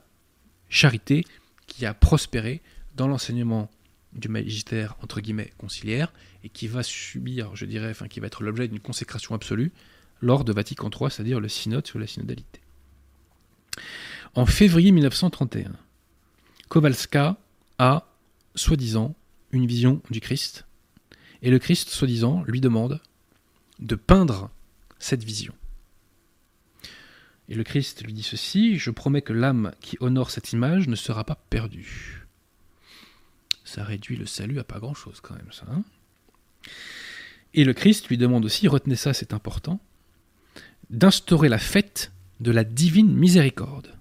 [0.70, 1.26] charité
[1.68, 2.62] qui a prospéré
[2.96, 3.70] dans l'enseignement
[4.16, 6.12] du magistère entre guillemets conciliaire
[6.44, 9.72] et qui va subir, je dirais, enfin qui va être l'objet d'une consécration absolue
[10.22, 12.62] lors de Vatican III, c'est-à-dire le synode sur la synodalité.
[14.34, 15.72] En février 1931,
[16.70, 17.38] Kowalska
[17.78, 18.08] a,
[18.56, 19.16] soi-disant,
[19.52, 20.66] une vision du Christ,
[21.42, 23.02] et le Christ, soi-disant, lui demande
[23.80, 24.50] de peindre
[25.00, 25.54] cette vision.
[27.48, 30.96] Et le Christ lui dit ceci, je promets que l'âme qui honore cette image ne
[30.96, 32.25] sera pas perdue.
[33.76, 35.66] Ça réduit le salut à pas grand-chose quand même, ça.
[35.70, 35.84] Hein
[37.54, 39.82] et le Christ lui demande aussi, retenez ça, c'est important,
[40.90, 43.94] d'instaurer la fête de la divine miséricorde.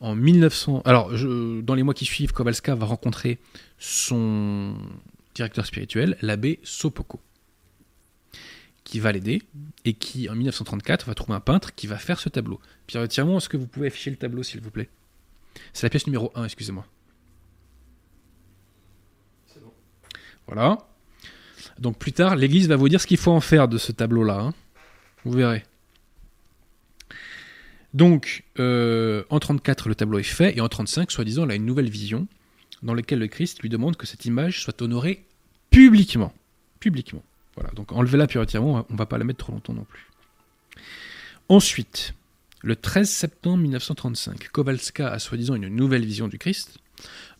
[0.00, 3.40] En 1900, alors dans les mois qui suivent, Kowalska va rencontrer
[3.78, 4.74] son
[5.34, 7.20] directeur spirituel, l'abbé Sopoko,
[8.84, 9.42] qui va l'aider
[9.84, 12.58] et qui, en 1934, va trouver un peintre qui va faire ce tableau.
[12.86, 14.88] Pierre Tiremont, est-ce que vous pouvez afficher le tableau, s'il vous plaît?
[15.74, 16.86] C'est la pièce numéro 1, excusez-moi.
[19.62, 19.72] Bon.
[20.46, 20.78] Voilà.
[21.78, 24.40] Donc plus tard, l'Église va vous dire ce qu'il faut en faire de ce tableau-là.
[24.40, 24.54] Hein.
[25.24, 25.64] Vous verrez.
[27.94, 31.64] Donc, euh, en 34, le tableau est fait, et en 35, soi-disant, il a une
[31.64, 32.26] nouvelle vision,
[32.82, 35.24] dans laquelle le Christ lui demande que cette image soit honorée
[35.70, 36.34] publiquement.
[36.80, 37.22] Publiquement.
[37.54, 40.06] Voilà, donc enlevez-la puritairement, on ne va pas la mettre trop longtemps non plus.
[41.48, 42.14] Ensuite,
[42.62, 46.78] le 13 septembre 1935, Kowalska a soi-disant une nouvelle vision du Christ,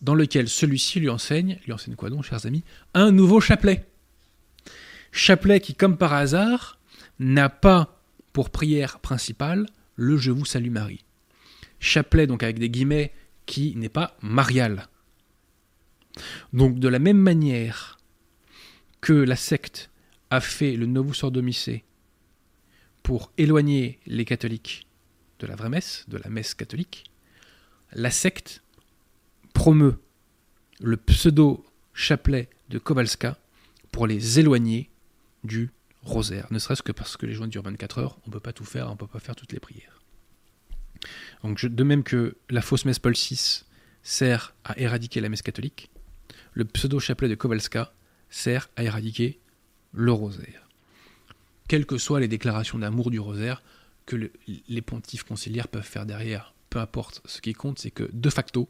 [0.05, 2.63] dans lequel celui-ci lui enseigne, lui enseigne quoi donc, chers amis?
[2.93, 3.85] Un nouveau chapelet.
[5.11, 6.77] Chapelet qui, comme par hasard,
[7.17, 9.65] n'a pas pour prière principale
[9.95, 11.03] le Je vous salue Marie.
[11.79, 13.13] Chapelet, donc avec des guillemets,
[13.47, 14.87] qui n'est pas marial.
[16.53, 17.97] Donc de la même manière
[19.01, 19.89] que la secte
[20.29, 21.83] a fait le Novus Ordomicé
[23.01, 24.87] pour éloigner les catholiques
[25.39, 27.05] de la vraie messe, de la messe catholique,
[27.91, 28.61] la secte
[29.65, 29.97] promeut
[30.79, 33.39] le pseudo-chapelet de Kowalska
[33.91, 34.91] pour les éloigner
[35.43, 35.71] du
[36.03, 38.53] rosaire, ne serait-ce que parce que les joints durent 24 heures, on ne peut pas
[38.53, 40.03] tout faire, on ne peut pas faire toutes les prières.
[41.41, 43.63] Donc de même que la fausse messe Paul VI
[44.03, 45.89] sert à éradiquer la messe catholique,
[46.53, 47.91] le pseudo-chapelet de Kowalska
[48.29, 49.39] sert à éradiquer
[49.93, 50.69] le rosaire.
[51.67, 53.63] Quelles que soient les déclarations d'amour du rosaire
[54.05, 54.29] que
[54.67, 58.69] les pontifes conciliaires peuvent faire derrière, peu importe, ce qui compte c'est que de facto,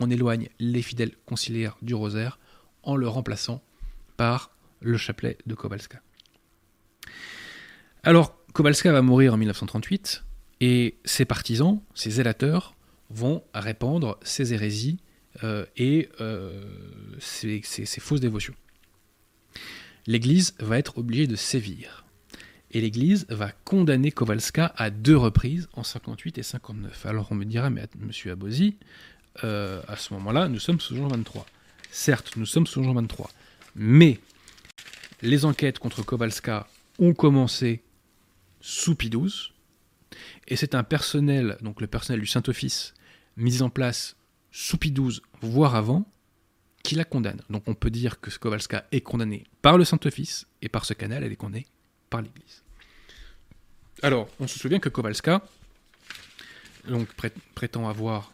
[0.00, 2.38] on éloigne les fidèles conciliaires du rosaire
[2.82, 3.62] en le remplaçant
[4.16, 6.00] par le chapelet de Kowalska.
[8.02, 10.24] Alors, Kowalska va mourir en 1938
[10.60, 12.74] et ses partisans, ses zélateurs,
[13.10, 14.98] vont répandre ses hérésies
[15.44, 16.08] euh, et
[17.18, 18.54] ses, euh, fausses dévotions.
[20.06, 22.04] L'Église va être obligée de sévir.
[22.70, 27.06] Et l'Église va condamner Kowalska à deux reprises, en 58 et 59.
[27.06, 28.76] Alors on me dira, mais monsieur Abosi,
[29.44, 31.46] euh, à ce moment-là, nous sommes sous Jean 23.
[31.90, 33.30] Certes, nous sommes sous Jean 23.
[33.74, 34.18] Mais
[35.22, 37.82] les enquêtes contre Kowalska ont commencé
[38.60, 39.52] sous Pie XII,
[40.48, 42.94] et c'est un personnel, donc le personnel du Saint-Office,
[43.36, 44.16] mis en place
[44.50, 46.04] sous Pie XII, voire avant,
[46.82, 47.40] qui la condamne.
[47.50, 51.22] Donc on peut dire que Kowalska est condamné par le Saint-Office, et par ce canal,
[51.22, 51.66] elle est condamnée
[52.10, 52.64] par l'Église.
[54.02, 55.42] Alors, on se souvient que Kowalska
[56.88, 57.08] donc,
[57.54, 58.32] prétend avoir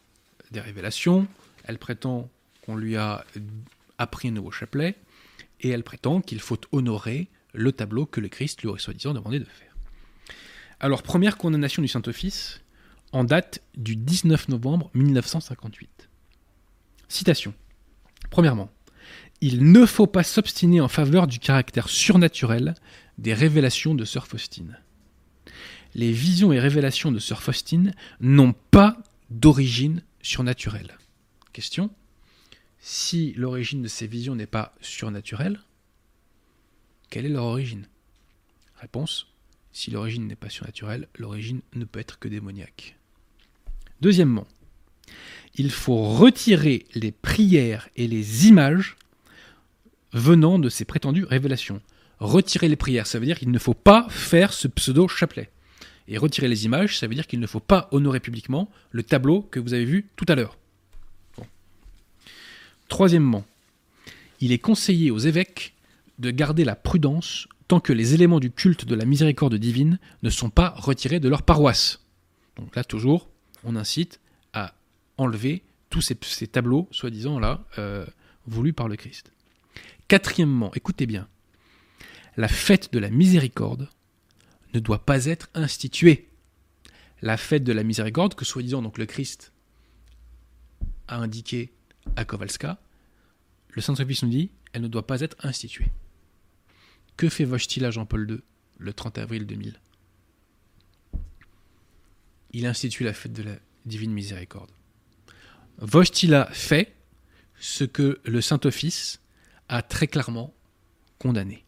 [0.54, 1.26] des révélations,
[1.64, 2.30] elle prétend
[2.64, 3.24] qu'on lui a
[3.98, 4.96] appris un nouveau chapelet,
[5.60, 9.38] et elle prétend qu'il faut honorer le tableau que le Christ lui aurait soi-disant demandé
[9.38, 9.74] de faire.
[10.80, 12.60] Alors, première condamnation du Saint-Office,
[13.12, 16.08] en date du 19 novembre 1958.
[17.08, 17.54] Citation.
[18.30, 18.70] Premièrement,
[19.40, 22.74] il ne faut pas s'obstiner en faveur du caractère surnaturel
[23.18, 24.78] des révélations de Sœur Faustine.
[25.94, 28.96] les visions et révélations de Sir Faustin n'ont pas
[29.30, 30.98] d'origine surnaturelle.
[31.52, 31.90] Question
[32.80, 35.60] si l'origine de ces visions n'est pas surnaturelle,
[37.08, 37.88] quelle est leur origine?
[38.76, 39.28] Réponse
[39.72, 42.96] si l'origine n'est pas surnaturelle, l'origine ne peut être que démoniaque.
[44.00, 44.46] Deuxièmement,
[45.54, 48.96] il faut retirer les prières et les images
[50.12, 51.80] venant de ces prétendues révélations.
[52.18, 55.50] Retirer les prières, ça veut dire qu'il ne faut pas faire ce pseudo-chapelet.
[56.06, 59.42] Et retirer les images, ça veut dire qu'il ne faut pas honorer publiquement le tableau
[59.42, 60.58] que vous avez vu tout à l'heure.
[62.88, 63.44] Troisièmement,
[64.40, 65.74] il est conseillé aux évêques
[66.18, 70.30] de garder la prudence tant que les éléments du culte de la miséricorde divine ne
[70.30, 72.00] sont pas retirés de leur paroisse.
[72.56, 73.28] Donc là, toujours,
[73.64, 74.20] on incite
[74.52, 74.74] à
[75.16, 78.04] enlever tous ces, tableaux, soi-disant là, euh,
[78.46, 79.32] voulus par le Christ.
[80.08, 81.26] Quatrièmement, écoutez bien,
[82.36, 83.88] la fête de la miséricorde
[84.74, 86.28] ne doit pas être instituée.
[87.22, 89.52] La fête de la miséricorde, que soi-disant donc le Christ
[91.08, 91.72] a indiqué
[92.16, 92.80] à Kowalska,
[93.70, 95.90] le Saint-Office nous dit, elle ne doit pas être instituée.
[97.16, 98.38] Que fait Wojtyla Jean-Paul II
[98.78, 99.80] le 30 avril 2000
[102.52, 103.56] Il institue la fête de la
[103.86, 104.70] divine miséricorde.
[105.80, 106.94] Wojtyla fait
[107.58, 109.20] ce que le Saint-Office
[109.68, 110.54] a très clairement
[111.18, 111.64] condamné.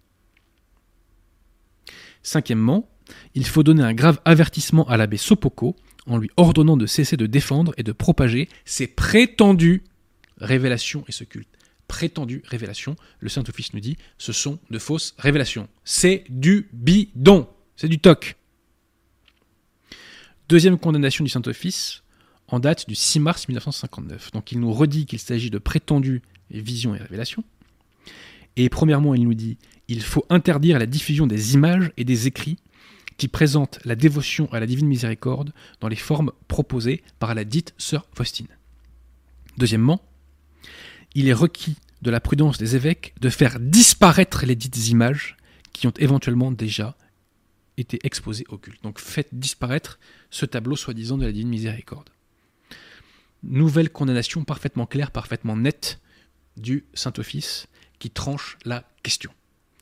[2.22, 2.88] Cinquièmement,
[3.34, 7.26] il faut donner un grave avertissement à l'abbé Sopoko en lui ordonnant de cesser de
[7.26, 9.82] défendre et de propager ses prétendues
[10.38, 11.48] révélations et ce culte.
[11.88, 15.68] Prétendues révélations, le Saint-Office nous dit, ce sont de fausses révélations.
[15.84, 18.36] C'est du bidon, c'est du toc.
[20.48, 22.02] Deuxième condamnation du Saint-Office,
[22.48, 24.32] en date du 6 mars 1959.
[24.32, 27.44] Donc il nous redit qu'il s'agit de prétendues visions et révélations.
[28.56, 32.58] Et premièrement, il nous dit il faut interdire la diffusion des images et des écrits
[33.16, 37.74] qui présentent la dévotion à la divine miséricorde dans les formes proposées par la dite
[37.78, 38.48] sœur Faustine.
[39.56, 40.02] Deuxièmement,
[41.14, 45.36] il est requis de la prudence des évêques de faire disparaître les dites images
[45.72, 46.96] qui ont éventuellement déjà
[47.78, 48.82] été exposées au culte.
[48.82, 49.98] Donc faites disparaître
[50.30, 52.10] ce tableau soi-disant de la divine miséricorde.
[53.42, 56.00] Nouvelle condamnation parfaitement claire, parfaitement nette
[56.56, 57.66] du Saint-Office
[57.98, 59.30] qui tranche la question.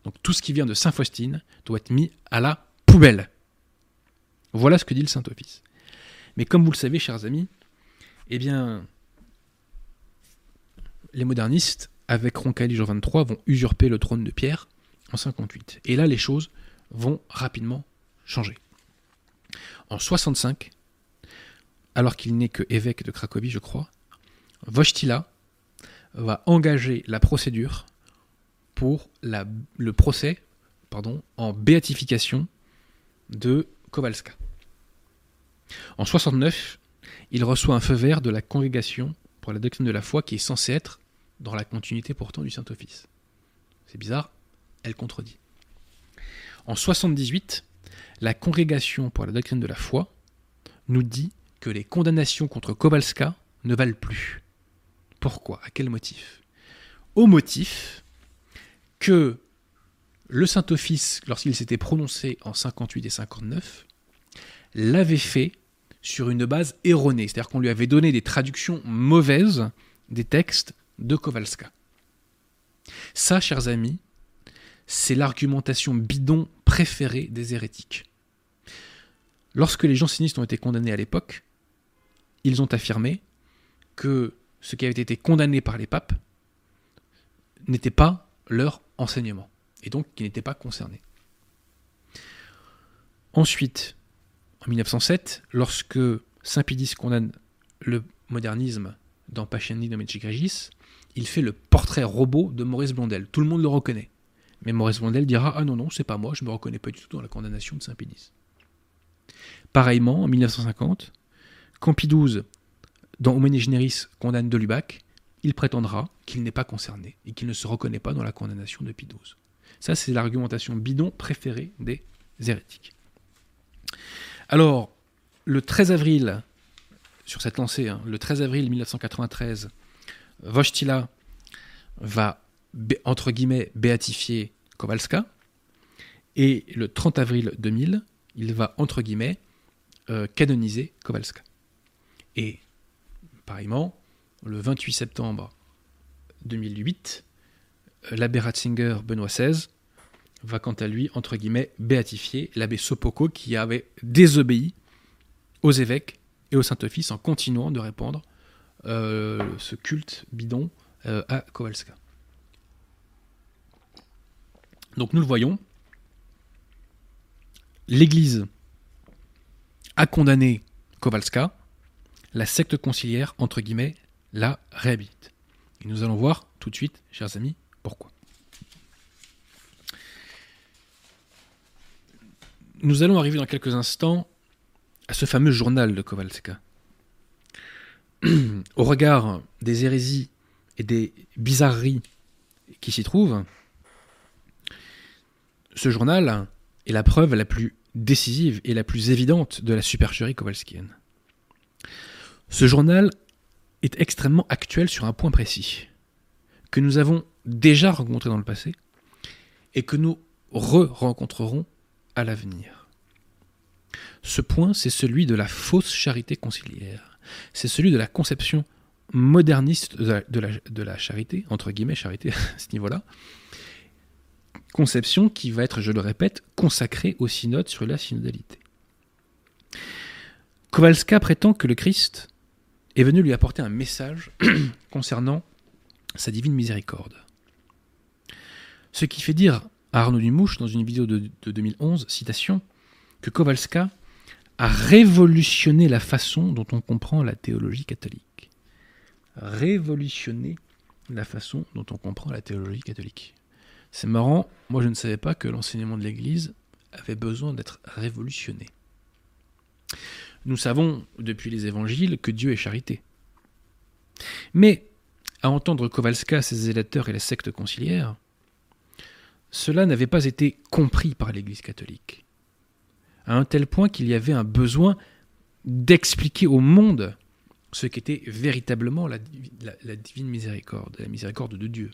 [0.05, 2.64] Donc tout ce qui vient de Saint Faustine doit être mis à la
[4.53, 5.63] Voilà ce que dit le Saint-Office.
[6.37, 7.49] Mais comme vous le savez, chers amis,
[8.31, 8.87] eh bien,
[11.13, 14.69] les modernistes, avec Roncalli Jean 23, vont usurper le trône de Pierre
[15.13, 15.81] en 58.
[15.85, 16.51] Et là, les choses
[16.91, 17.85] vont rapidement
[18.25, 18.57] changer.
[19.91, 20.71] En 65,
[21.95, 23.91] alors qu'il n'est que évêque de Cracovie, je crois,
[24.73, 25.31] Wojtyla
[26.15, 27.87] va engager la procédure
[28.75, 30.41] pour le procès
[30.95, 32.47] pardon, en béatification
[33.31, 34.33] de Kowalska.
[35.99, 36.79] En 69,
[37.31, 40.37] il reçoit un feu vert de la congrégation pour la doctrine de la foi qui
[40.37, 41.01] est censée être
[41.41, 43.07] dans la continuité pourtant du Saint-Office.
[43.87, 44.31] C'est bizarre,
[44.83, 45.39] elle contredit.
[46.67, 47.65] En 78,
[48.21, 50.13] la congrégation pour la doctrine de la foi
[50.89, 53.35] nous dit que les condamnations contre Kowalska
[53.65, 54.43] ne valent plus.
[55.21, 55.61] Pourquoi?
[55.65, 56.43] À quel motif?
[57.15, 58.05] Au motif
[58.99, 59.39] que
[60.29, 63.87] le Saint-Office, lorsqu'il s'était prononcé en 58 et 59,
[64.75, 65.53] l'avait fait
[66.03, 69.71] sur une base erronée, c'est-à-dire qu'on lui avait donné des traductions mauvaises
[70.09, 71.71] des textes de Kowalska.
[73.15, 73.99] Ça, chers amis,
[74.87, 78.05] c'est l'argumentation bidon préférée des hérétiques.
[79.55, 81.43] Lorsque les jansénistes ont été condamnés à l'époque,
[82.43, 83.23] ils ont affirmé
[83.97, 86.13] que ce qui avait été condamné par les papes
[87.69, 89.49] n'était pas leur enseignement,
[89.85, 91.01] et donc qui n'était pas concerné.
[93.33, 93.97] Ensuite,
[94.67, 95.99] en 1907, lorsque
[96.43, 97.33] Saint Pidis condamne
[97.81, 98.97] le modernisme
[99.29, 100.71] dans Pascendi Dominici Gregis,
[101.17, 103.27] il fait le portrait robot de Maurice Blondel.
[103.27, 104.11] Tout le monde le reconnaît.
[104.63, 107.01] Mais Maurice Blondel dira Ah non, non, c'est pas moi, je me reconnais pas du
[107.01, 108.33] tout dans la condamnation de Saint-Pédis.
[109.73, 111.13] Pareillement, en 1950,
[111.81, 112.09] quand Pie
[113.21, 115.05] dans Humani Generis, condamne de Lubac,
[115.43, 118.85] il prétendra qu'il n'est pas concerné et qu'il ne se reconnaît pas dans la condamnation
[118.85, 119.07] de Pie
[119.81, 122.03] Ça, c'est l'argumentation bidon préférée des
[122.47, 122.93] hérétiques.
[124.49, 124.91] Alors,
[125.45, 126.43] le 13 avril,
[127.25, 129.69] sur cette lancée, hein, le 13 avril 1993,
[130.43, 131.09] Wojtyla
[131.99, 132.43] va,
[133.05, 135.27] entre guillemets, béatifier Kowalska.
[136.37, 138.03] Et le 30 avril 2000,
[138.37, 139.39] il va, entre guillemets,
[140.11, 141.43] euh, canoniser Kowalska.
[142.37, 142.59] Et,
[143.47, 143.97] pareillement,
[144.45, 145.55] le 28 septembre
[146.45, 147.34] 2008, euh,
[148.11, 149.69] l'abbé Ratzinger Benoît XVI
[150.43, 154.75] va quant à lui, entre guillemets, béatifier l'abbé Sopoko qui avait désobéi
[155.63, 156.21] aux évêques
[156.53, 158.23] et au Saint-Office en continuant de répandre
[158.85, 160.71] euh, ce culte bidon
[161.07, 161.95] euh, à Kowalska.
[164.97, 165.59] Donc nous le voyons,
[167.89, 168.47] l'Église
[169.97, 170.63] a condamné
[171.01, 171.57] Kowalska,
[172.35, 173.95] la secte conciliaire, entre guillemets,
[174.33, 175.33] la réhabilite.
[175.85, 178.11] Et nous allons voir tout de suite, chers amis, pourquoi.
[182.83, 184.27] Nous allons arriver dans quelques instants
[185.07, 186.61] à ce fameux journal de Kowalska.
[188.77, 190.31] Au regard des hérésies
[190.79, 192.03] et des bizarreries
[192.81, 193.45] qui s'y trouvent,
[195.77, 196.49] ce journal
[196.87, 200.97] est la preuve la plus décisive et la plus évidente de la supercherie kowalskienne.
[202.49, 203.11] Ce journal
[203.83, 205.89] est extrêmement actuel sur un point précis,
[206.75, 208.75] que nous avons déjà rencontré dans le passé
[209.77, 210.19] et que nous
[210.51, 211.67] re-rencontrerons
[212.17, 212.89] à l'avenir.
[214.25, 217.21] Ce point, c'est celui de la fausse charité conciliaire.
[217.53, 218.65] C'est celui de la conception
[219.13, 223.05] moderniste de la, charité, entre guillemets charité à ce niveau-là.
[224.73, 228.59] Conception qui va être, je le répète, consacrée au synode sur la synodalité.
[230.73, 232.31] Kowalska prétend que le Christ
[232.97, 234.33] est venu lui apporter un message
[234.91, 235.45] concernant
[236.15, 237.15] sa divine miséricorde.
[238.93, 239.63] Ce qui fait dire
[239.93, 242.61] à Arnaud Dumouche dans une vidéo de, 2011, citation,
[243.21, 243.91] que Kowalska
[244.59, 248.51] a révolutionné la façon dont on comprend la théologie catholique.
[249.37, 250.57] Révolutionner
[251.11, 253.35] la façon dont on comprend la théologie catholique.
[253.91, 256.55] C'est marrant, moi je ne savais pas que l'enseignement de l'Église
[256.93, 258.67] avait besoin d'être révolutionné.
[260.47, 263.03] Nous savons depuis les évangiles que Dieu est charité.
[264.53, 264.87] Mais,
[265.45, 268.17] à entendre Kowalska, ses zélateurs et la secte conciliaire,
[269.51, 272.25] cela n'avait pas été compris par l'Église catholique,
[273.27, 274.97] à un tel point qu'il y avait un besoin
[275.67, 277.15] d'expliquer au monde
[277.73, 281.91] ce qu'était véritablement la, divine miséricorde, la miséricorde de Dieu.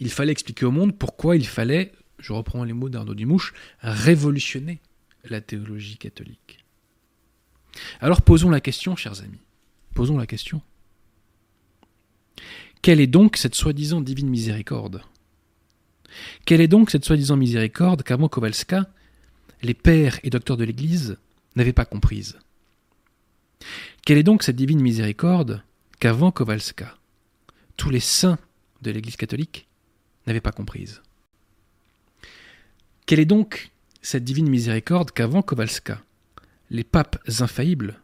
[0.00, 4.80] Il fallait expliquer au monde pourquoi il fallait, je reprends les mots d'Arnaud Dumouche, révolutionner
[5.24, 6.64] la théologie catholique.
[8.00, 9.42] Alors posons la question, chers amis.
[9.94, 10.62] Posons la question.
[12.84, 15.00] Quelle est donc cette soi-disant divine miséricorde?
[16.44, 18.90] Quelle est donc cette soi-disant miséricorde qu'avant Kowalska,
[19.62, 21.16] les pères et docteurs de l'Église
[21.56, 22.38] n'avaient pas comprise?
[24.04, 25.62] Quelle est donc cette divine miséricorde
[25.98, 26.94] qu'avant Kowalska,
[27.78, 28.38] tous les saints
[28.82, 29.66] de l'Église catholique
[30.26, 31.00] n'avaient pas comprise?
[33.06, 33.70] Quelle est donc
[34.02, 36.02] cette divine miséricorde qu'avant Kowalska,
[36.68, 37.98] les papes infaillibles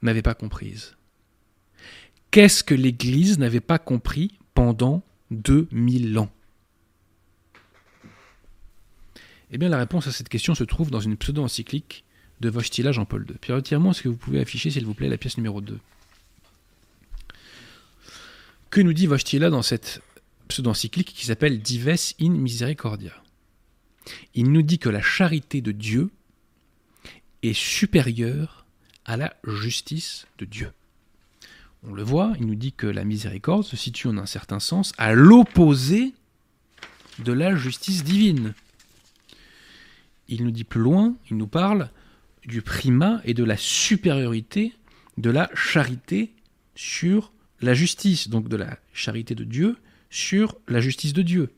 [0.00, 0.96] n'avaient pas comprise?
[2.32, 5.02] Qu'est-ce que l'Église n'avait pas compris pendant
[5.32, 6.32] 2000 ans?
[9.50, 12.04] Eh bien, la réponse à cette question se trouve dans une pseudo-encyclique
[12.40, 13.36] de Vostila Jean-Paul II.
[13.38, 15.78] Puis retirez-moi est-ce que vous pouvez afficher, s'il vous plaît, la pièce numéro 2
[18.70, 20.00] Que nous dit Vostila dans cette
[20.48, 23.12] pseudo-encyclique qui s'appelle Dives in Misericordia
[24.34, 26.08] Il nous dit que la charité de Dieu
[27.42, 28.64] est supérieur
[29.04, 30.72] à la justice de Dieu.
[31.84, 34.92] On le voit, il nous dit que la miséricorde se situe en un certain sens
[34.98, 36.14] à l'opposé
[37.18, 38.54] de la justice divine.
[40.28, 41.90] Il nous dit plus loin, il nous parle
[42.46, 44.74] du primat et de la supériorité
[45.18, 46.32] de la charité
[46.74, 49.76] sur la justice, donc de la charité de Dieu
[50.10, 51.52] sur la justice de Dieu.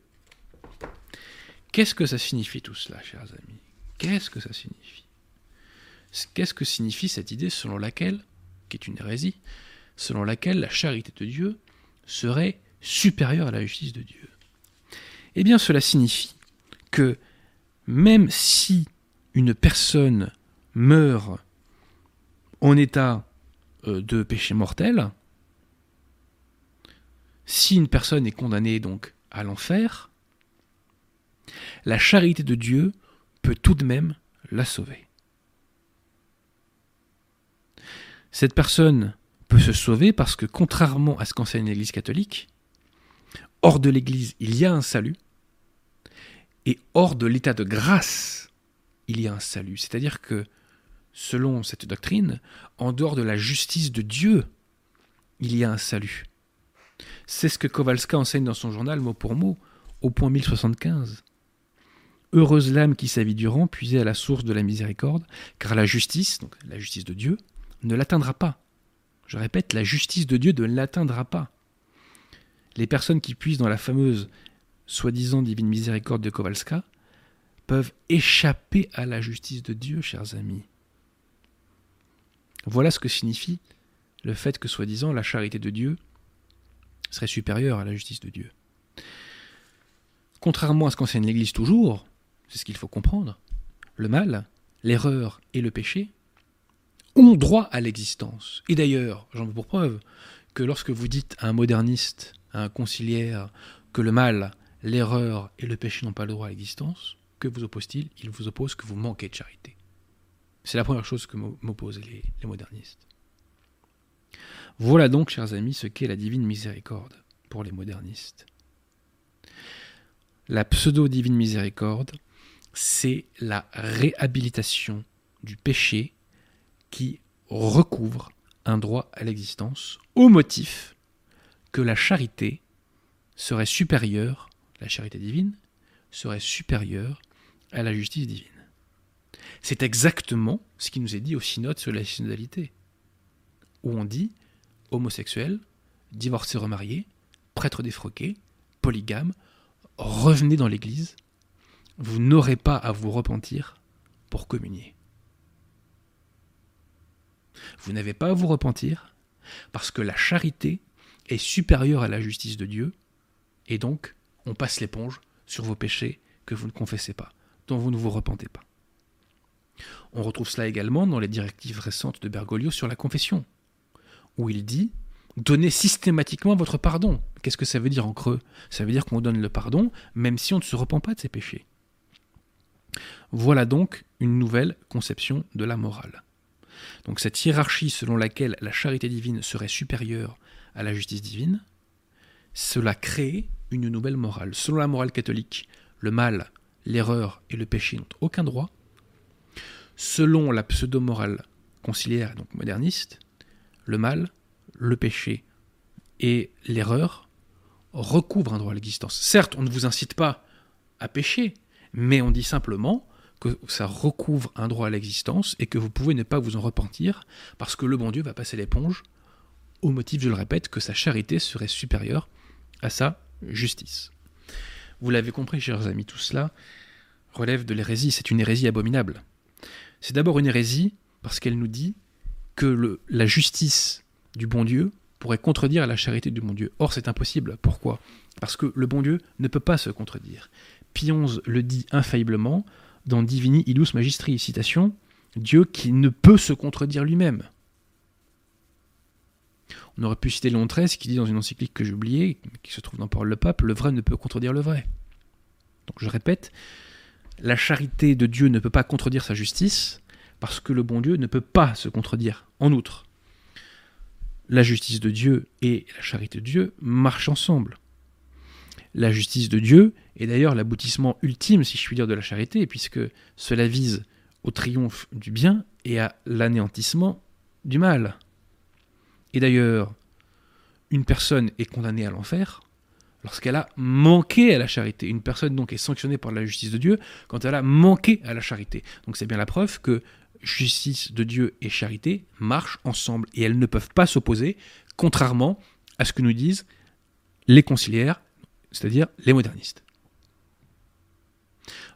[1.72, 3.60] Qu'est-ce que ça signifie tout cela, chers amis?
[3.98, 5.04] Qu'est-ce que ça signifie?
[6.34, 8.20] Qu'est-ce que signifie cette idée selon laquelle,
[8.68, 9.36] qui est une hérésie,
[9.96, 11.58] selon laquelle la charité de Dieu
[12.06, 14.28] serait supérieure à la justice de Dieu
[15.36, 16.34] Eh bien cela signifie
[16.90, 17.18] que
[17.86, 18.86] même si
[19.34, 20.32] une personne
[20.74, 21.40] meurt
[22.60, 23.26] en état
[23.86, 25.10] euh, de péché mortel,
[27.46, 30.10] si une personne est condamnée donc à l'enfer,
[31.84, 32.92] la charité de Dieu
[33.42, 34.14] peut tout de même
[34.50, 35.06] la sauver.
[38.30, 39.14] Cette personne
[39.48, 42.48] peut se sauver parce que, contrairement à ce qu'enseigne l'Église catholique,
[43.62, 45.16] hors de l'Église, il y a un salut,
[46.66, 48.50] et hors de l'état de grâce,
[49.08, 49.76] il y a un salut.
[49.76, 50.44] C'est-à-dire que,
[51.12, 52.40] selon cette doctrine,
[52.78, 54.44] en dehors de la justice de Dieu,
[55.40, 56.24] il y a un salut.
[57.26, 59.58] C'est ce que Kowalska enseigne dans son journal mot pour mot,
[60.00, 61.22] au point 1075.
[62.32, 65.24] Heureuse l'âme qui sa vie durant puisait à la source de la miséricorde,
[65.58, 67.38] car la justice, donc la justice de Dieu,
[67.82, 68.63] ne l'atteindra pas.
[69.26, 71.50] Je répète, la justice de Dieu ne l'atteindra pas.
[72.76, 74.28] Les personnes qui puissent dans la fameuse
[74.86, 76.84] soi-disant divine miséricorde de Kowalska
[77.66, 80.62] peuvent échapper à la justice de Dieu, chers amis.
[82.66, 83.60] Voilà ce que signifie
[84.22, 85.96] le fait que, soi-disant, la charité de Dieu
[87.10, 88.50] serait supérieure à la justice de Dieu.
[90.40, 92.06] Contrairement à ce qu'enseigne l'Église toujours,
[92.48, 93.38] c'est ce qu'il faut comprendre,
[93.96, 94.46] le mal,
[94.82, 96.10] l'erreur et le péché
[97.16, 98.62] ont droit à l'existence.
[98.68, 100.00] Et d'ailleurs, j'en veux pour preuve
[100.54, 103.50] que lorsque vous dites à un moderniste, à un conciliaire,
[103.92, 104.52] que le mal,
[104.82, 108.48] l'erreur et le péché n'ont pas le droit à l'existence, que vous oppose-t-il Il vous
[108.48, 109.76] oppose que vous manquez de charité.
[110.64, 113.06] C'est la première chose que m'opposent les, les modernistes.
[114.78, 117.14] Voilà donc, chers amis, ce qu'est la divine miséricorde
[117.48, 118.46] pour les modernistes.
[120.48, 122.12] La pseudo-divine miséricorde,
[122.72, 125.04] c'est la réhabilitation
[125.42, 126.12] du péché
[126.94, 127.18] qui
[127.48, 128.30] recouvre
[128.64, 130.94] un droit à l'existence au motif
[131.72, 132.62] que la charité
[133.34, 134.48] serait supérieure,
[134.80, 135.56] la charité divine
[136.12, 137.20] serait supérieure
[137.72, 138.46] à la justice divine.
[139.60, 142.70] C'est exactement ce qui nous est dit au synode sur la synodalité,
[143.82, 144.30] où on dit
[144.92, 145.58] homosexuel,
[146.12, 147.08] divorcé remarié,
[147.56, 148.36] prêtre défroqué,
[148.82, 149.32] polygame,
[149.98, 151.16] revenez dans l'Église,
[151.98, 153.80] vous n'aurez pas à vous repentir
[154.30, 154.94] pour communier.
[157.78, 159.14] Vous n'avez pas à vous repentir
[159.72, 160.80] parce que la charité
[161.28, 162.92] est supérieure à la justice de Dieu
[163.66, 164.14] et donc
[164.46, 167.32] on passe l'éponge sur vos péchés que vous ne confessez pas,
[167.66, 168.60] dont vous ne vous repentez pas.
[170.12, 173.44] On retrouve cela également dans les directives récentes de Bergoglio sur la confession,
[174.36, 174.92] où il dit
[175.36, 177.20] Donnez systématiquement votre pardon.
[177.42, 178.38] Qu'est-ce que ça veut dire en creux?
[178.70, 181.20] Ça veut dire qu'on donne le pardon même si on ne se repent pas de
[181.20, 181.66] ses péchés.
[183.32, 186.22] Voilà donc une nouvelle conception de la morale.
[187.04, 190.38] Donc cette hiérarchie selon laquelle la charité divine serait supérieure
[190.74, 191.62] à la justice divine,
[192.52, 194.54] cela crée une nouvelle morale.
[194.54, 195.68] Selon la morale catholique,
[195.98, 196.50] le mal,
[196.86, 198.70] l'erreur et le péché n'ont aucun droit.
[199.96, 201.42] Selon la pseudo-morale
[201.82, 203.18] conciliaire, donc moderniste,
[203.84, 204.30] le mal,
[204.76, 205.44] le péché
[206.20, 207.28] et l'erreur
[207.92, 209.14] recouvrent un droit à l'existence.
[209.20, 210.44] Certes, on ne vous incite pas
[211.00, 211.54] à pécher,
[211.92, 213.06] mais on dit simplement
[213.44, 216.62] que ça recouvre un droit à l'existence et que vous pouvez ne pas vous en
[216.62, 217.26] repentir
[217.58, 219.02] parce que le bon Dieu va passer l'éponge
[219.82, 222.30] au motif, je le répète, que sa charité serait supérieure
[222.80, 224.12] à sa justice.
[225.02, 226.52] Vous l'avez compris, chers amis, tout cela
[227.34, 229.22] relève de l'hérésie, c'est une hérésie abominable.
[230.00, 231.94] C'est d'abord une hérésie parce qu'elle nous dit
[232.56, 234.04] que le, la justice
[234.36, 236.72] du bon Dieu pourrait contredire la charité du bon Dieu.
[236.78, 237.58] Or, c'est impossible.
[237.60, 238.00] Pourquoi?
[238.40, 240.48] Parce que le bon Dieu ne peut pas se contredire.
[240.94, 242.64] Pionze le dit infailliblement
[243.06, 244.94] dans Divini Illus Magistri, citation,
[245.36, 247.42] Dieu qui ne peut se contredire lui-même.
[249.96, 252.72] On aurait pu citer Léon XIII qui dit dans une encyclique que j'ai oubliée, qui
[252.72, 254.86] se trouve dans Parole le Pape, le vrai ne peut contredire le vrai.
[255.86, 256.52] Donc je répète,
[257.38, 260.00] la charité de Dieu ne peut pas contredire sa justice,
[260.40, 262.46] parce que le bon Dieu ne peut pas se contredire.
[262.60, 263.06] En outre,
[264.48, 267.78] la justice de Dieu et la charité de Dieu marchent ensemble.
[268.94, 272.66] La justice de Dieu est d'ailleurs l'aboutissement ultime, si je puis dire, de la charité,
[272.66, 273.00] puisque
[273.36, 274.04] cela vise
[274.44, 277.22] au triomphe du bien et à l'anéantissement
[277.64, 278.16] du mal.
[279.32, 279.94] Et d'ailleurs,
[280.90, 282.60] une personne est condamnée à l'enfer
[283.24, 285.08] lorsqu'elle a manqué à la charité.
[285.08, 288.34] Une personne donc est sanctionnée par la justice de Dieu quand elle a manqué à
[288.34, 288.84] la charité.
[289.06, 290.02] Donc c'est bien la preuve que
[290.42, 294.56] justice de Dieu et charité marchent ensemble et elles ne peuvent pas s'opposer,
[294.96, 295.58] contrairement
[295.98, 296.66] à ce que nous disent
[297.46, 298.20] les conciliaires,
[298.74, 299.82] c'est-à-dire les modernistes.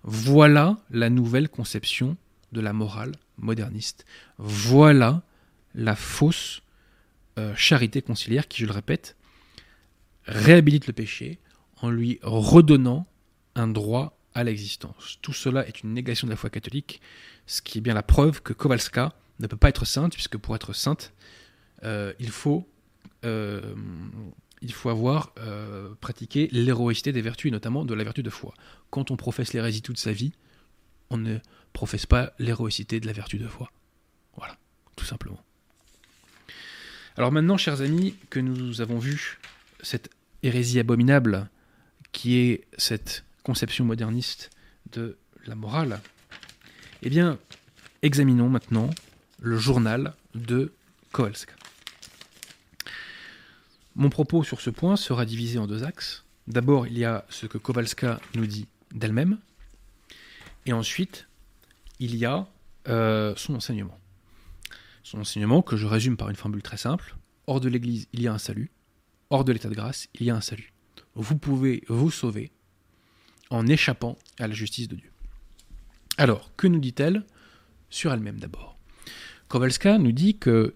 [0.03, 2.17] Voilà la nouvelle conception
[2.53, 4.07] de la morale moderniste.
[4.39, 5.23] Voilà
[5.75, 6.63] la fausse
[7.39, 9.17] euh, charité conciliaire qui, je le répète,
[10.25, 11.39] réhabilite le péché
[11.83, 13.07] en lui redonnant
[13.55, 15.19] un droit à l'existence.
[15.23, 17.01] Tout cela est une négation de la foi catholique,
[17.47, 20.55] ce qui est bien la preuve que Kowalska ne peut pas être sainte, puisque pour
[20.55, 21.13] être sainte,
[21.85, 22.69] euh, il, faut,
[23.25, 23.75] euh,
[24.63, 28.55] il faut avoir euh, pratiqué l'héroïcité des vertus, et notamment de la vertu de foi.
[28.91, 30.33] Quand on professe l'hérésie toute sa vie,
[31.11, 31.39] on ne
[31.73, 33.71] professe pas l'héroïcité de la vertu de foi.
[34.37, 34.57] Voilà,
[34.97, 35.43] tout simplement.
[37.17, 39.39] Alors maintenant, chers amis, que nous avons vu
[39.83, 40.11] cette
[40.43, 41.49] hérésie abominable
[42.13, 44.51] qui est cette conception moderniste
[44.93, 46.01] de la morale,
[47.03, 47.39] eh bien,
[48.03, 48.91] examinons maintenant
[49.41, 50.73] le journal de
[51.13, 51.58] Kowalska.
[53.99, 56.25] Mon propos sur ce point sera divisé en deux axes.
[56.47, 59.39] D'abord, il y a ce que Kowalska nous dit d'elle-même,
[60.67, 61.27] et ensuite,
[61.99, 62.47] il y a
[62.87, 63.99] euh, son enseignement.
[65.03, 67.17] Son enseignement que je résume par une formule très simple.
[67.49, 68.71] Hors de l'Église, il y a un salut.
[69.31, 70.73] Hors de l'état de grâce, il y a un salut.
[71.17, 72.53] Vous pouvez vous sauver
[73.51, 75.11] en échappant à la justice de Dieu.
[76.19, 77.25] Alors, que nous dit-elle
[77.91, 78.79] sur elle-même d'abord?
[79.49, 80.73] Kowalska nous dit que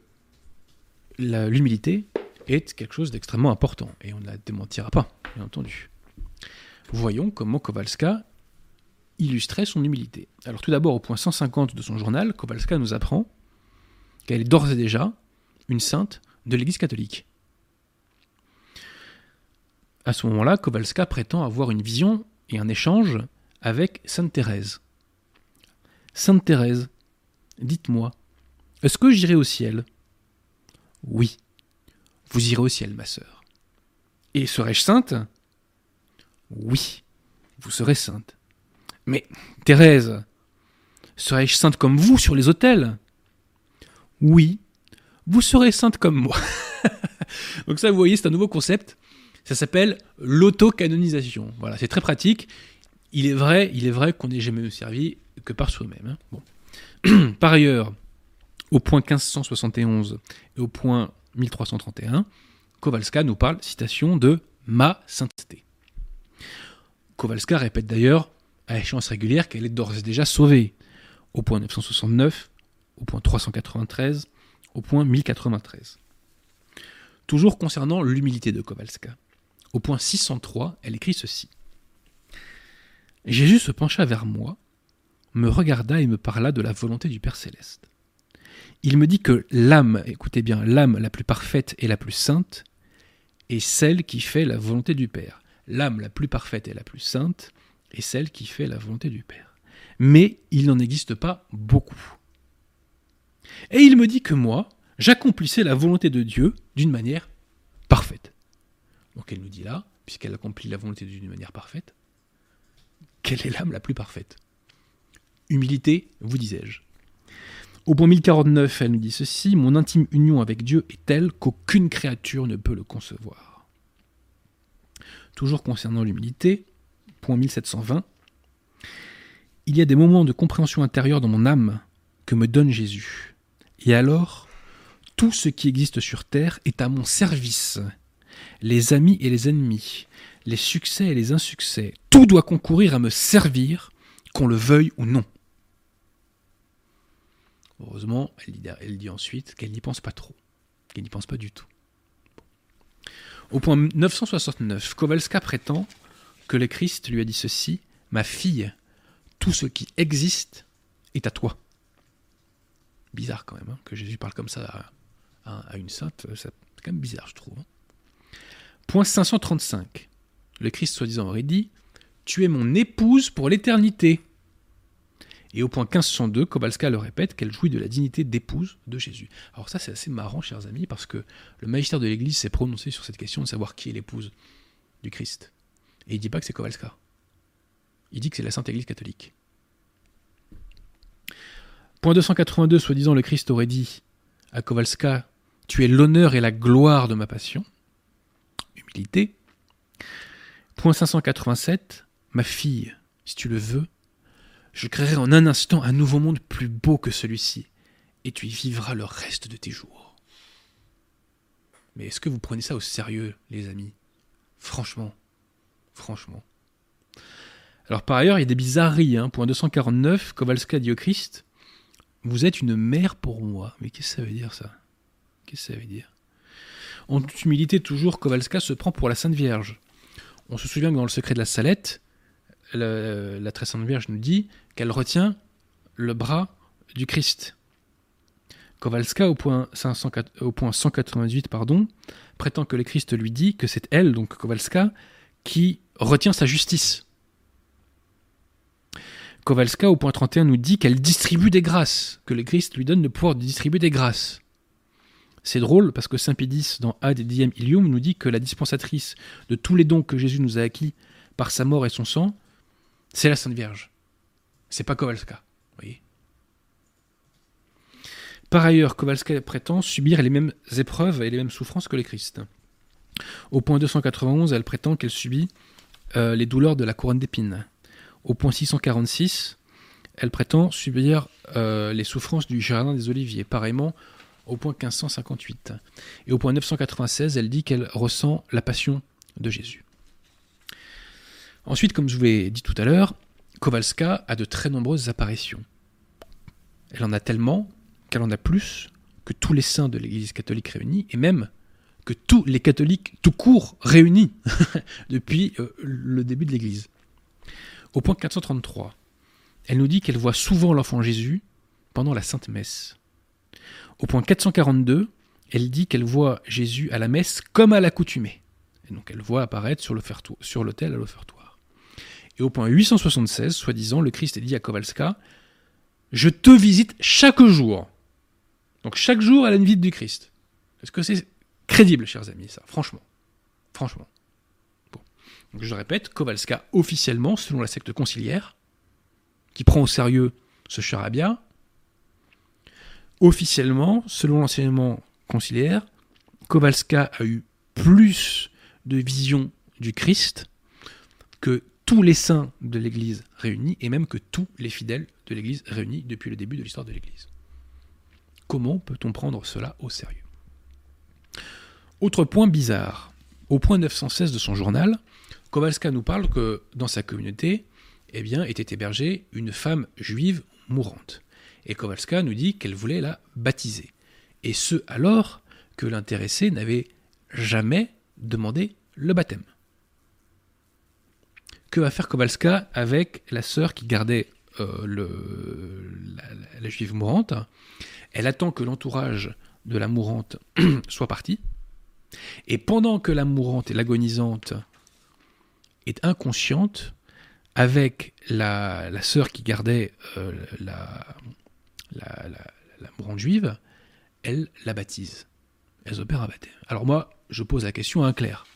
[1.18, 2.08] l'humilité
[2.46, 5.90] est quelque chose d'extrêmement important, et on ne la démentira pas, bien entendu.
[6.92, 8.24] Voyons comment Kowalska
[9.18, 10.28] illustrait son humilité.
[10.44, 13.26] Alors tout d'abord, au point 150 de son journal, Kowalska nous apprend
[14.26, 15.12] qu'elle est d'ores et déjà
[15.68, 17.26] une sainte de l'Église catholique.
[20.04, 23.18] À ce moment-là, Kowalska prétend avoir une vision et un échange
[23.60, 24.80] avec Sainte Thérèse.
[26.12, 26.88] Sainte Thérèse,
[27.60, 28.10] dites-moi,
[28.82, 29.84] est-ce que j'irai au ciel?
[31.04, 31.36] Oui,
[32.32, 33.44] vous irez au ciel, ma sœur.
[34.34, 35.14] Et serai-je sainte?
[36.50, 37.02] Oui,
[37.60, 38.36] vous serez sainte.
[39.06, 39.26] Mais,
[39.64, 40.24] Thérèse,
[41.16, 42.98] serai-je sainte comme vous sur les autels?
[44.20, 44.58] Oui,
[45.26, 46.36] vous serez sainte comme moi.
[47.66, 48.96] Donc ça, vous voyez, c'est un nouveau concept.
[49.44, 51.52] Ça s'appelle l'autocanonisation.
[51.58, 52.48] Voilà, c'est très pratique.
[53.12, 56.16] Il est vrai, il est vrai qu'on n'est jamais servi que par soi-même.
[56.32, 57.32] Hein.
[57.40, 57.92] Par ailleurs,
[58.70, 60.18] au point 1571
[60.56, 62.26] et au point 1331,
[62.80, 65.64] Kowalska nous parle, citation, de ma sainteté.
[67.16, 68.30] Kowalska répète d'ailleurs
[68.66, 70.74] à échéance régulière qu'elle est d'ores et déjà sauvée,
[71.34, 72.50] au point 969,
[72.96, 74.26] au point 393,
[74.74, 75.98] au point 1093.
[77.26, 79.16] Toujours concernant l'humilité de Kowalska,
[79.72, 81.48] au point 603, elle écrit ceci.
[83.24, 84.56] Jésus se pencha vers moi,
[85.34, 87.91] me regarda et me parla de la volonté du Père céleste.
[88.82, 92.64] Il me dit que l'âme, écoutez bien, l'âme la plus parfaite et la plus sainte
[93.48, 95.40] est celle qui fait la volonté du Père.
[95.68, 97.52] L'âme la plus parfaite et la plus sainte
[97.92, 99.54] est celle qui fait la volonté du Père.
[99.98, 102.16] Mais il n'en existe pas beaucoup.
[103.70, 107.28] Et il me dit que moi, j'accomplissais la volonté de Dieu d'une manière
[107.88, 108.32] parfaite.
[109.16, 111.94] Donc elle nous dit là, puisqu'elle accomplit la volonté d'une manière parfaite,
[113.22, 114.36] quelle est l'âme la plus parfaite?
[115.48, 116.82] Humilité, vous disais-je.
[117.84, 121.88] Au point 1049, elle nous dit ceci Mon intime union avec Dieu est telle qu'aucune
[121.88, 123.66] créature ne peut le concevoir.
[125.34, 126.64] Toujours concernant l'humilité,
[127.20, 128.04] point 1720
[129.66, 131.80] Il y a des moments de compréhension intérieure dans mon âme
[132.24, 133.34] que me donne Jésus.
[133.84, 134.48] Et alors,
[135.16, 137.80] tout ce qui existe sur terre est à mon service.
[138.60, 140.06] Les amis et les ennemis,
[140.46, 143.90] les succès et les insuccès, tout doit concourir à me servir,
[144.34, 145.24] qu'on le veuille ou non.
[147.82, 148.30] Heureusement,
[148.80, 150.36] elle dit, ensuite qu'elle n'y pense pas trop,
[150.94, 151.66] qu'elle n'y pense pas du tout.
[153.50, 155.86] Au point 969, Kowalska prétend
[156.48, 157.80] que le Christ lui a dit ceci
[158.10, 158.72] Ma fille,
[159.38, 160.66] tout ce qui existe
[161.14, 161.58] est à toi.
[163.14, 164.90] Bizarre quand même, hein, que Jésus parle comme ça
[165.44, 166.50] à, une sainte, c'est
[166.82, 167.58] quand même bizarre, je trouve.
[167.58, 167.64] Hein.
[168.86, 170.08] Point 535.
[170.60, 171.70] Le Christ soi-disant aurait dit
[172.24, 174.20] Tu es mon épouse pour l'éternité.
[175.54, 179.28] Et au point 1502, Kowalska le répète qu'elle jouit de la dignité d'épouse de Jésus.
[179.54, 181.24] Alors ça c'est assez marrant, chers amis, parce que
[181.60, 184.32] le magistère de l'Église s'est prononcé sur cette question de savoir qui est l'épouse
[185.02, 185.52] du Christ.
[186.08, 186.96] Et il dit pas que c'est Kowalska.
[188.12, 189.34] Il dit que c'est la Sainte Église catholique.
[192.00, 194.02] Point 282, soi-disant, le Christ aurait dit
[194.50, 195.28] à Kowalska
[195.68, 197.64] Tu es l'honneur et la gloire de ma passion.
[198.74, 199.36] Humilité.
[200.74, 202.94] Point 587, Ma fille,
[203.24, 203.86] si tu le veux,
[204.72, 207.66] je créerai en un instant un nouveau monde plus beau que celui-ci,
[208.24, 210.16] et tu y vivras le reste de tes jours.
[211.96, 213.92] Mais est-ce que vous prenez ça au sérieux, les amis?
[214.58, 215.14] Franchement,
[215.92, 216.42] franchement.
[217.88, 219.18] Alors par ailleurs, il y a des bizarreries.
[219.18, 219.28] Hein.
[219.28, 221.44] Point 249, Kowalska dit au Christ,
[222.24, 223.76] vous êtes une mère pour moi.
[223.80, 224.72] Mais qu'est-ce que ça veut dire ça?
[225.44, 226.10] Qu'est-ce que ça veut dire?
[227.08, 229.80] En toute humilité, toujours, Kowalska se prend pour la Sainte Vierge.
[230.48, 232.00] On se souvient que dans le secret de la Salette,
[232.74, 235.36] la, très sainte Vierge nous dit qu'elle retient
[235.94, 236.54] le bras
[236.94, 237.56] du Christ.
[238.80, 239.68] Kowalska, au point,
[240.56, 241.86] point 198, pardon,
[242.36, 244.92] prétend que le Christ lui dit que c'est elle, donc Kowalska,
[245.44, 247.06] qui retient sa justice.
[249.44, 253.02] Kowalska, au point 31, nous dit qu'elle distribue des grâces, que le Christ lui donne
[253.02, 254.40] le pouvoir de distribuer des grâces.
[255.44, 259.14] C'est drôle parce que Saint Pédis, dans Ad Diem Ilium, nous dit que la dispensatrice
[259.48, 260.92] de tous les dons que Jésus nous a acquis
[261.36, 262.36] par sa mort et son sang,
[263.12, 263.91] c'est la Sainte Vierge.
[264.72, 265.42] C'est pas Kowalska.
[265.76, 266.00] Voyez
[268.48, 272.40] Par ailleurs, Kowalska prétend subir les mêmes épreuves et les mêmes souffrances que les Christ.
[273.50, 275.48] Au point 291, elle prétend qu'elle subit
[276.16, 277.66] euh, les douleurs de la couronne d'épines.
[278.24, 279.58] Au point 646,
[280.16, 283.44] elle prétend subir euh, les souffrances du jardin des Oliviers.
[283.44, 283.94] Pareillement,
[284.46, 285.74] au point 1558.
[286.28, 289.02] Et au point 996, elle dit qu'elle ressent la passion
[289.38, 289.84] de Jésus.
[291.66, 293.14] Ensuite, comme je vous l'ai dit tout à l'heure,
[293.60, 295.62] Kowalska a de très nombreuses apparitions.
[296.90, 297.68] Elle en a tellement
[298.10, 298.90] qu'elle en a plus
[299.24, 301.48] que tous les saints de l'Église catholique réunis, et même
[302.04, 304.32] que tous les catholiques tout court réunis
[305.08, 306.88] depuis euh, le début de l'Église.
[307.92, 308.94] Au point 433,
[309.66, 311.42] elle nous dit qu'elle voit souvent l'enfant Jésus
[311.94, 312.96] pendant la Sainte Messe.
[313.98, 315.08] Au point 442,
[315.52, 318.42] elle dit qu'elle voit Jésus à la messe comme à l'accoutumée.
[318.90, 321.31] Donc elle voit apparaître sur l'autel à l'offertoire.
[322.38, 325.18] Et au point 876, soi-disant, le Christ dit à Kowalska
[326.12, 327.88] Je te visite chaque jour.
[328.82, 330.32] Donc chaque jour, elle a une visite du Christ.
[330.82, 331.26] Est-ce que c'est
[331.66, 332.62] crédible, chers amis, ça?
[332.66, 333.02] Franchement.
[333.74, 334.08] Franchement.
[334.92, 335.00] Bon.
[335.60, 338.56] Je répète, Kowalska, officiellement, selon la secte conciliaire,
[339.54, 340.32] qui prend au sérieux
[340.68, 341.42] ce charabia,
[343.20, 345.86] officiellement, selon l'enseignement conciliaire,
[346.48, 348.50] Kowalska a eu plus
[348.86, 350.46] de visions du Christ
[351.40, 355.62] que tous les saints de l'Église réunis et même que tous les fidèles de l'Église
[355.66, 357.28] réunis depuis le début de l'histoire de l'Église.
[358.46, 360.22] Comment peut-on prendre cela au sérieux?
[362.00, 363.12] Autre point bizarre,
[363.48, 364.98] au point 916 de son journal,
[365.50, 367.64] Kowalska nous parle que dans sa communauté,
[368.12, 371.22] eh bien, était hébergée une femme juive mourante.
[371.66, 373.90] Et Kowalska nous dit qu'elle voulait la baptiser.
[374.42, 375.42] Et ce alors
[375.76, 376.88] que l'intéressé n'avait
[377.30, 379.44] jamais demandé le baptême.
[381.72, 384.28] Que va faire Kowalska avec la sœur qui gardait
[384.60, 384.86] euh,
[386.60, 387.32] la, juive mourante
[388.12, 390.36] Elle attend que l'entourage de la mourante
[390.88, 391.40] soit parti.
[392.46, 394.52] Et pendant que la mourante et l'agonisante
[395.86, 396.92] est inconsciente,
[397.54, 401.06] avec la, sœur qui gardait euh, la,
[402.98, 403.56] mourante juive,
[404.22, 405.26] elle la baptise.
[405.86, 406.52] Elles opèrent un baptême.
[406.68, 408.46] Alors moi, je pose la question à un clerc.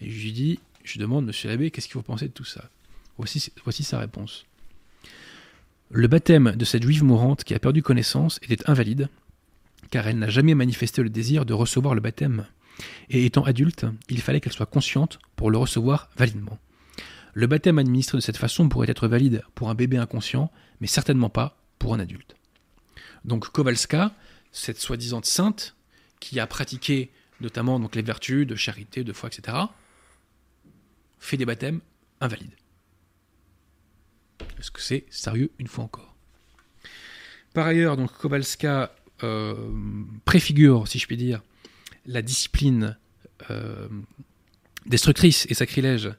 [0.00, 2.70] Et je lui dis, je demande, monsieur l'abbé, qu'est-ce qu'il faut penser de tout ça?
[3.16, 4.44] Voici, sa réponse.
[5.90, 9.08] Le baptême de cette juive mourante qui a perdu connaissance était invalide,
[9.90, 12.46] car elle n'a jamais manifesté le désir de recevoir le baptême.
[13.08, 16.58] Et étant adulte, il fallait qu'elle soit consciente pour le recevoir validement.
[17.32, 21.30] Le baptême administré de cette façon pourrait être valide pour un bébé inconscient, mais certainement
[21.30, 22.34] pas pour un adulte.
[23.24, 24.12] Donc Kowalska,
[24.52, 25.74] cette soi-disant sainte,
[26.20, 27.10] qui a pratiqué
[27.40, 29.56] notamment les vertus de charité, de foi, etc.,
[31.24, 31.80] fait des baptêmes
[32.20, 32.54] invalides.
[34.58, 36.14] Est-ce que c'est sérieux une fois encore?
[37.54, 39.54] Par ailleurs, donc Kowalska euh,
[40.24, 41.42] préfigure, si je puis dire,
[42.06, 42.98] la discipline
[43.50, 43.88] euh,
[44.86, 46.12] destructrice et sacrilège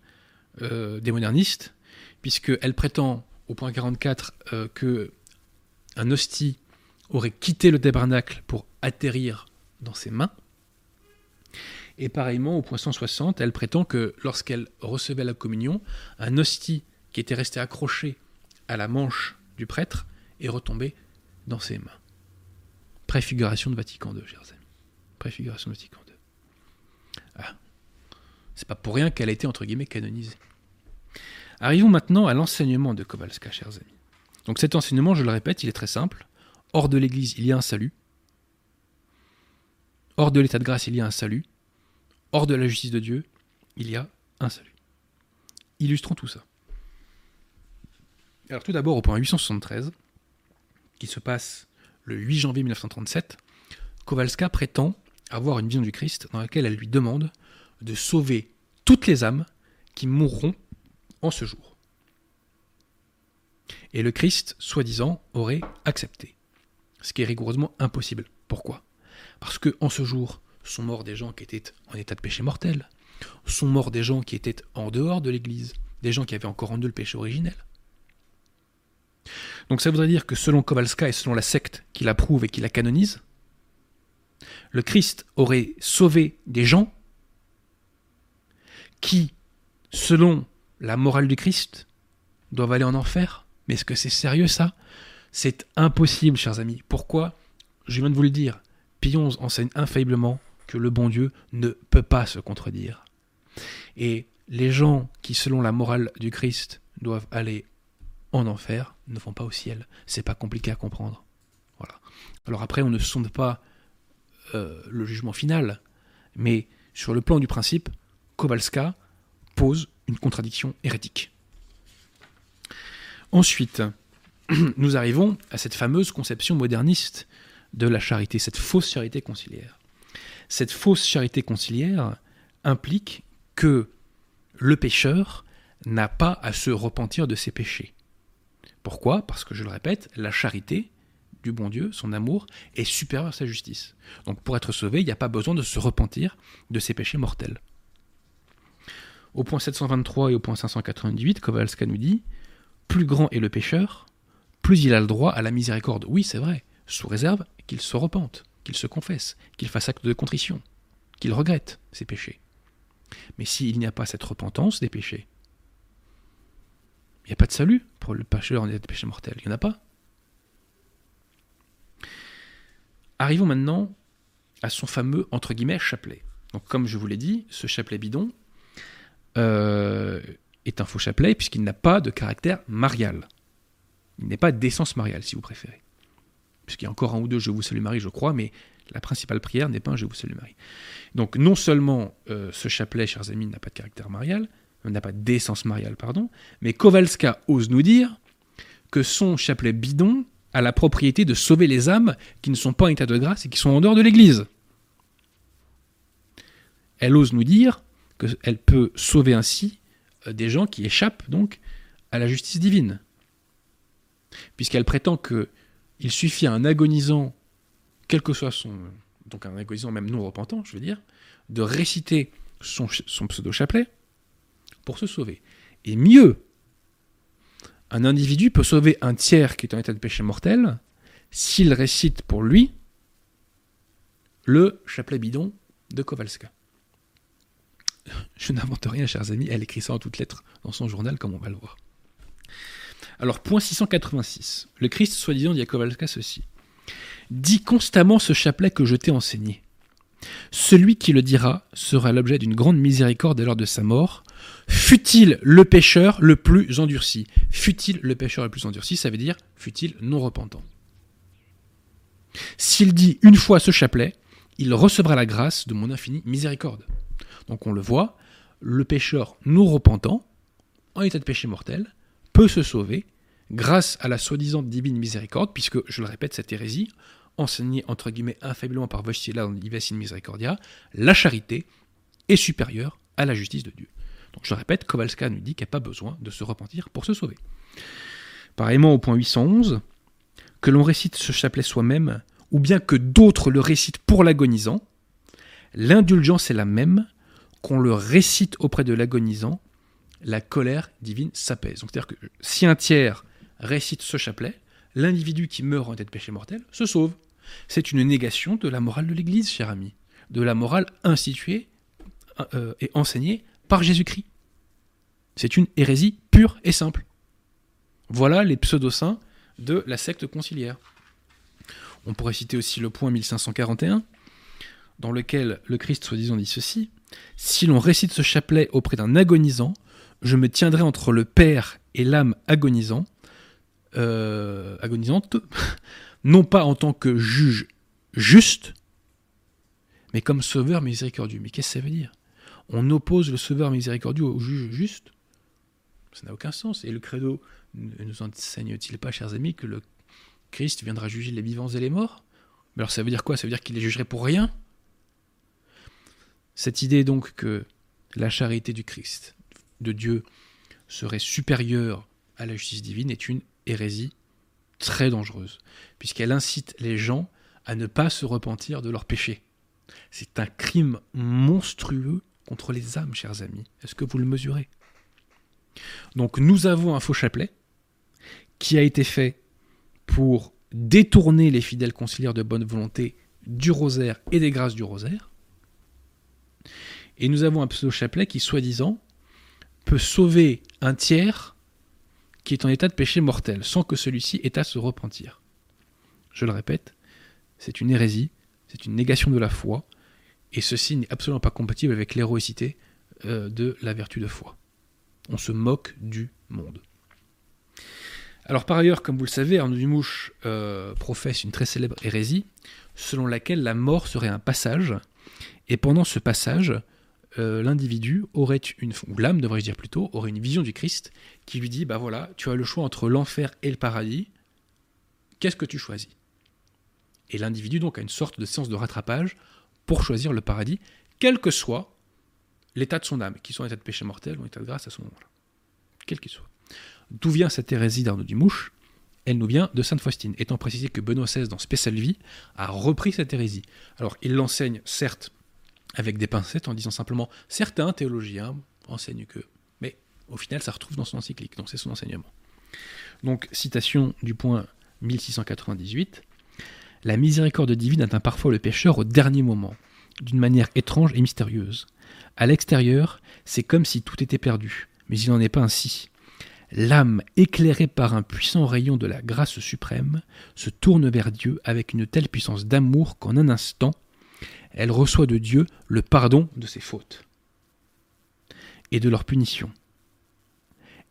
[0.62, 1.74] euh, des modernistes,
[2.22, 4.34] puisqu'elle prétend au point 44
[4.74, 5.12] que
[5.97, 6.58] un hostie
[7.10, 9.45] aurait quitté le tabernacle pour atterrir
[9.82, 10.32] dans ses mains.
[11.98, 15.82] Et pareillement, au point 160, elle prétend que lorsqu'elle recevait la communion,
[16.20, 16.84] un hostie
[17.14, 18.18] qui était resté accroché
[18.68, 20.06] à la manche du prêtre
[20.41, 20.96] est retombé
[21.48, 22.00] dans ses mains.
[23.08, 24.68] Préfiguration de Vatican II, chers amis.
[25.20, 26.14] Préfiguration de Vatican II.
[27.36, 27.56] Ah.
[28.56, 30.38] C'est pas pour rien qu'elle a été, entre guillemets, canonisée.
[31.60, 33.96] Arrivons maintenant à l'enseignement de Kowalska, chers amis.
[34.46, 36.28] Donc cet enseignement, je le répète, il est très simple.
[36.74, 37.93] Hors de l'Église, il y a un salut.
[40.18, 41.46] Hors de l'état de grâce, il y a un salut.
[42.36, 43.24] Hors de la justice de Dieu,
[43.78, 44.10] il y a
[44.42, 44.76] un salut.
[45.80, 46.44] Illustrons tout ça.
[48.50, 49.94] Alors tout d'abord au point 873,
[51.00, 51.70] qui se passe
[52.04, 53.38] le 8 janvier 1937,
[54.04, 54.96] Kowalska prétend
[55.30, 57.32] avoir une vision du Christ dans laquelle elle lui demande
[57.82, 58.52] de sauver
[58.84, 59.46] toutes les âmes
[59.94, 60.56] qui mourront
[61.22, 61.78] en ce jour.
[63.94, 66.36] Et le Christ, soi-disant, aurait accepté.
[67.00, 68.26] Ce qui est rigoureusement impossible.
[68.50, 68.84] Pourquoi?
[69.40, 72.43] Parce que en ce jour, sont morts des gens qui étaient en état de péché
[72.43, 72.89] mortel,
[73.45, 76.72] sont morts des gens qui étaient en dehors de l'Église, des gens qui avaient encore
[76.72, 77.55] en eux le péché originel.
[79.70, 82.61] Donc ça voudrait dire que selon Kowalska et selon la secte qui l'approuve et qui
[82.61, 83.22] la canonise,
[84.72, 86.93] le Christ aurait sauvé des gens
[89.01, 89.34] qui,
[89.91, 90.45] selon
[90.80, 91.88] la morale du Christ,
[92.51, 93.45] doivent aller en enfer.
[93.68, 94.76] Mais est-ce que c'est sérieux ça?
[95.32, 96.84] C'est impossible, chers amis.
[96.88, 97.34] Pourquoi?
[97.88, 98.61] Je viens de vous le dire.
[99.01, 103.05] Pillon enseigne infailliblement que le bon Dieu ne peut pas se contredire.
[103.97, 107.66] Et les gens qui, selon la morale du Christ, doivent aller
[108.32, 109.88] en enfer, ne vont pas au ciel.
[110.05, 111.24] C'est pas compliqué à comprendre.
[111.80, 111.99] Voilà.
[112.45, 113.61] Alors après, on ne sonde pas
[114.53, 115.82] euh, le jugement final,
[116.36, 117.89] mais sur le plan du principe,
[118.36, 118.95] Kowalska
[119.55, 121.32] pose une contradiction hérétique.
[123.32, 123.82] Ensuite,
[124.78, 127.28] nous arrivons à cette fameuse conception moderniste
[127.74, 129.78] de la charité, cette fausse charité conciliaire.
[130.50, 132.18] Cette fausse charité conciliaire
[132.64, 133.24] implique
[133.56, 133.89] que
[134.56, 135.46] le pécheur
[135.86, 137.93] n'a pas à se repentir de ses péchés.
[138.84, 139.26] Pourquoi?
[139.26, 140.91] Parce que, je le répète, la charité
[141.43, 143.96] du bon Dieu, son amour, est supérieur à sa justice.
[144.26, 146.38] Donc pour être sauvé, il n'y a pas besoin de se repentir
[146.72, 147.62] de ses péchés mortels.
[149.36, 152.24] Au point 723 et au point 598, Kowalska nous dit
[152.88, 154.08] Plus grand est le pécheur,
[154.62, 156.06] plus il a le droit à la miséricorde.
[156.08, 160.11] Oui, c'est vrai, sous réserve qu'il se repente, qu'il se confesse, qu'il fasse acte de
[160.11, 160.61] contrition,
[161.22, 162.41] qu'il regrette ses péchés.
[163.38, 165.28] Mais s'il n'y a pas cette repentance des péchés,
[167.24, 169.36] il n'y a pas de salut pour le pécheur en état de péché mortel.
[169.38, 169.82] Il n'y en a pas.
[173.18, 173.95] Arrivons maintenant
[174.61, 176.24] à son fameux, entre guillemets, chapelet.
[176.53, 178.32] Donc, comme je vous l'ai dit, ce chapelet bidon
[179.38, 180.22] euh,
[180.66, 183.28] est un faux chapelet puisqu'il n'a pas de caractère marial.
[184.20, 185.85] Il n'est pas d'essence mariale, si vous préférez.
[186.66, 188.51] Puisqu'il y a encore un ou deux Je vous salue Marie, je crois, mais
[188.91, 190.55] la principale prière n'est pas un Je vous salue Marie.
[191.13, 194.47] Donc, non seulement euh, ce chapelet, chers amis, n'a pas de caractère marial,
[194.89, 196.30] n'a pas d'essence mariale, pardon,
[196.61, 198.20] mais Kowalska ose nous dire
[198.91, 202.86] que son chapelet bidon a la propriété de sauver les âmes qui ne sont pas
[202.86, 204.45] en état de grâce et qui sont en dehors de l'Église.
[206.99, 207.84] Elle ose nous dire
[208.18, 209.80] qu'elle peut sauver ainsi
[210.28, 211.59] euh, des gens qui échappent donc
[212.11, 212.99] à la justice divine.
[214.55, 215.49] Puisqu'elle prétend que
[216.00, 217.36] il suffit à un agonisant,
[218.08, 218.78] quel que soit son.
[219.26, 221.02] donc un agonisant même non repentant, je veux dire,
[221.50, 222.32] de réciter
[222.62, 223.88] son, pseudo-chapelet
[224.84, 225.41] pour se sauver.
[225.84, 226.43] Et mieux,
[227.91, 230.80] un individu peut sauver un tiers qui est en état de péché mortel
[231.32, 232.74] s'il récite pour lui
[234.46, 235.54] le chapelet bidon
[235.93, 236.52] de Kowalska.
[238.36, 241.34] Je n'invente rien, chers amis, elle écrit ça en toutes lettres dans son journal, comme
[241.34, 241.78] on va le voir.
[243.20, 244.70] Alors, point 686.
[244.78, 246.41] Le Christ, soi-disant, dit à Kowalska ceci.
[247.32, 249.61] Dis constamment ce chapelet que je t'ai enseigné.
[250.51, 254.24] Celui qui le dira sera l'objet d'une grande miséricorde à l'heure de sa mort,
[254.68, 257.28] Fut-il le pécheur le plus endurci?
[257.49, 258.97] Fut-il le pécheur le plus endurci?
[258.97, 260.63] Ça veut dire fut-il non repentant?
[262.57, 264.16] S'il dit une fois ce chapelet,
[264.57, 266.86] il recevra la grâce de mon infinie miséricorde.
[267.47, 268.18] Donc on le voit,
[268.59, 270.26] le pécheur non repentant,
[270.95, 271.93] en état de péché mortel,
[272.36, 273.06] peut se sauver
[273.50, 276.92] grâce à la soi-disant divine miséricorde, puisque, je le répète, cette hérésie,
[277.38, 280.60] enseignée entre guillemets infailliblement par Wojtyla dans Divacine Misericordia,
[280.94, 281.66] la charité
[282.28, 283.88] est supérieure à la justice de Dieu.
[284.34, 287.06] Donc je répète, Kowalska nous dit qu'il n'y a pas besoin de se repentir pour
[287.06, 287.38] se sauver.
[288.58, 289.80] Pareillement au point 811,
[290.60, 292.22] que l'on récite ce chapelet soi-même,
[292.52, 294.82] ou bien que d'autres le récitent pour l'agonisant,
[295.74, 297.08] l'indulgence est la même,
[297.62, 299.62] qu'on le récite auprès de l'agonisant,
[300.26, 301.80] la colère divine s'apaise.
[301.80, 303.23] Donc c'est-à-dire que si un tiers
[303.59, 304.59] récite ce chapelet,
[304.95, 307.13] l'individu qui meurt en état de péché mortel se sauve.
[307.67, 309.93] C'est une négation de la morale de l'Église, cher ami,
[310.32, 311.67] de la morale instituée
[312.55, 314.26] euh, et enseignée par Jésus-Christ.
[315.36, 317.05] C'est une hérésie pure et simple.
[318.09, 319.19] Voilà les pseudo-saints
[319.59, 320.78] de la secte conciliaire.
[322.07, 324.03] On pourrait citer aussi le point 1541,
[324.99, 326.89] dans lequel le Christ soi-disant dit ceci
[327.36, 329.73] Si l'on récite ce chapelet auprès d'un agonisant,
[330.22, 333.05] je me tiendrai entre le Père et l'âme agonisant,
[333.95, 335.38] euh, agonisante,
[336.24, 337.68] non pas en tant que juge
[338.13, 338.74] juste,
[340.13, 341.39] mais comme sauveur miséricordieux.
[341.41, 342.11] Mais qu'est-ce que ça veut dire?
[342.70, 345.11] On oppose le sauveur miséricordieux au juge juste?
[346.13, 346.86] Ça n'a aucun sens.
[346.86, 347.41] Et le credo
[347.74, 349.82] ne nous enseigne-t-il pas, chers amis, que le
[350.51, 352.24] Christ viendra juger les vivants et les morts?
[352.76, 353.36] Mais alors ça veut dire quoi?
[353.36, 354.49] Ça veut dire qu'il les jugerait pour rien?
[356.55, 357.66] Cette idée donc que
[358.16, 359.36] la charité du Christ,
[359.82, 360.23] de Dieu,
[360.88, 362.07] serait supérieure
[362.38, 364.13] à la justice divine est une hérésie
[364.80, 365.59] très dangereuse,
[365.99, 367.30] puisqu'elle incite les gens
[367.65, 369.41] à ne pas se repentir de leurs péchés.
[370.11, 373.63] C'est un crime monstrueux contre les âmes, chers amis.
[373.84, 374.69] Est-ce que vous le mesurez?
[376.15, 377.51] Donc nous avons un faux chapelet
[378.59, 379.41] qui a été fait
[380.05, 383.15] pour détourner les fidèles conciliaires de bonne volonté
[383.47, 385.32] du rosaire et des grâces du rosaire.
[387.17, 389.01] Et nous avons un pseudo-chapelet qui, soi-disant,
[389.86, 391.56] peut sauver un tiers
[392.44, 395.42] qui est en état de péché mortel, sans que celui-ci ait à se repentir.
[396.32, 396.94] Je le répète,
[397.58, 398.30] c'est une hérésie,
[398.68, 399.88] c'est une négation de la foi,
[400.54, 402.78] et ceci n'est absolument pas compatible avec l'héroïcité
[403.26, 404.56] euh, de la vertu de foi.
[405.30, 406.80] On se moque du monde.
[408.46, 412.46] Alors par ailleurs, comme vous le savez, Arnaud Dumouche euh, professe une très célèbre hérésie,
[412.94, 414.94] selon laquelle la mort serait un passage,
[415.68, 416.74] et pendant ce passage,
[417.38, 421.12] euh, l'individu aurait une, ou devrais-je dire plutôt, aurait une vision du Christ
[421.46, 424.30] qui lui dit, bah voilà, tu as le choix entre l'enfer et le paradis,
[425.40, 426.10] qu'est-ce que tu choisis?
[427.32, 429.36] Et l'individu donc a une sorte de séance de rattrapage
[429.86, 430.80] pour choisir le paradis,
[431.20, 431.96] quel que soit
[432.76, 434.66] l'état de son âme, qui soit en état de péché mortel ou en état de
[434.66, 435.28] grâce à ce moment-là.
[436.06, 436.48] quel qu'il soit.
[437.12, 438.72] D'où vient cette hérésie d'Arnaud Dumouche?
[439.26, 442.18] Elle nous vient de Sainte Faustine, étant précisé que Benoît XVI, dans Spécial Vie,
[442.56, 443.64] a repris cette hérésie.
[443.98, 445.32] Alors, il l'enseigne, certes,
[445.96, 448.56] avec des pincettes, en disant simplement certains théologiens
[448.88, 449.39] enseignent que.
[449.82, 449.98] Mais
[450.30, 452.32] au final, ça retrouve dans son encyclique, donc c'est son enseignement.
[453.24, 454.66] Donc, citation du point
[455.02, 456.22] 1698
[457.04, 459.76] La miséricorde divine atteint parfois le pécheur au dernier moment,
[460.22, 461.88] d'une manière étrange et mystérieuse.
[462.38, 466.10] À l'extérieur, c'est comme si tout était perdu, mais il n'en est pas ainsi.
[466.72, 470.22] L'âme, éclairée par un puissant rayon de la grâce suprême,
[470.56, 473.91] se tourne vers Dieu avec une telle puissance d'amour qu'en un instant,
[474.76, 477.23] elle reçoit de Dieu le pardon de ses fautes
[478.91, 479.71] et de leurs punitions.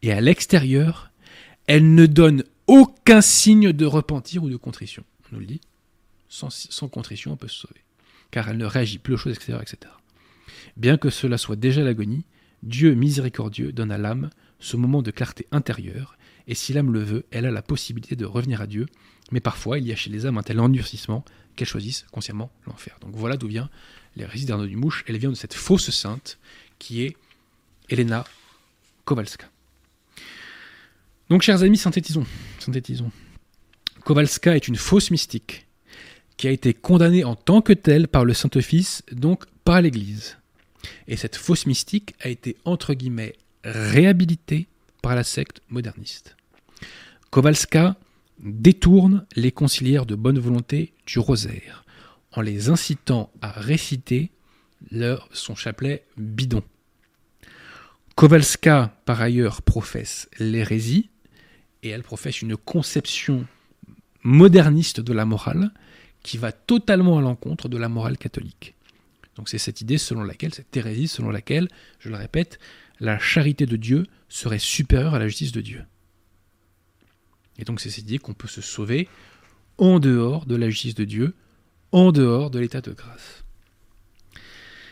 [0.03, 1.11] Et à l'extérieur,
[1.67, 5.03] elle ne donne aucun signe de repentir ou de contrition.
[5.27, 5.61] On nous le dit.
[6.29, 7.83] Sans, sans contrition, on peut se sauver.
[8.31, 9.93] Car elle ne réagit plus aux choses extérieures, etc.
[10.77, 12.25] Bien que cela soit déjà l'agonie,
[12.63, 17.27] Dieu miséricordieux donne à l'âme ce moment de clarté intérieure, et si l'âme le veut,
[17.31, 18.87] elle a la possibilité de revenir à Dieu,
[19.31, 21.25] mais parfois il y a chez les âmes un tel endurcissement
[21.55, 22.99] qu'elles choisissent consciemment l'enfer.
[23.01, 23.71] Donc voilà d'où vient
[24.17, 26.39] l'hérésie d'Arnaud du Mouche, elle vient de cette fausse sainte
[26.79, 27.17] qui est
[27.89, 28.25] Elena
[29.05, 29.49] Kowalska.
[31.31, 32.27] Donc chers amis, synthétisons.
[32.59, 33.11] synthétisons.
[34.05, 35.67] Kowalska est une fausse mystique
[36.37, 40.37] qui a été condamnée en tant que telle par le Saint-Office, donc par l'Église.
[41.09, 43.35] Et cette fausse mystique a été entre guillemets
[43.65, 44.69] réhabilitée
[45.01, 46.37] par la secte moderniste.
[47.31, 47.97] Kowalska
[48.41, 51.85] détourne les conciliaires de bonne volonté du rosaire
[52.33, 54.31] en les incitant à réciter
[54.91, 56.63] leur, son chapelet bidon.
[58.17, 61.11] Kowalska, par ailleurs, professe l'hérésie
[61.83, 63.47] et elle professe une conception
[64.23, 65.73] moderniste de la morale
[66.23, 68.75] qui va totalement à l'encontre de la morale catholique.
[69.37, 72.59] Donc c'est cette idée selon laquelle, cette hérésie selon laquelle, je le répète,
[73.01, 75.85] la charité de Dieu serait supérieure à la justice de Dieu.
[77.59, 79.09] Et donc c'est cette idée qu'on peut se sauver
[79.79, 81.35] en dehors de la justice de Dieu,
[81.93, 83.45] en dehors de l'état de grâce.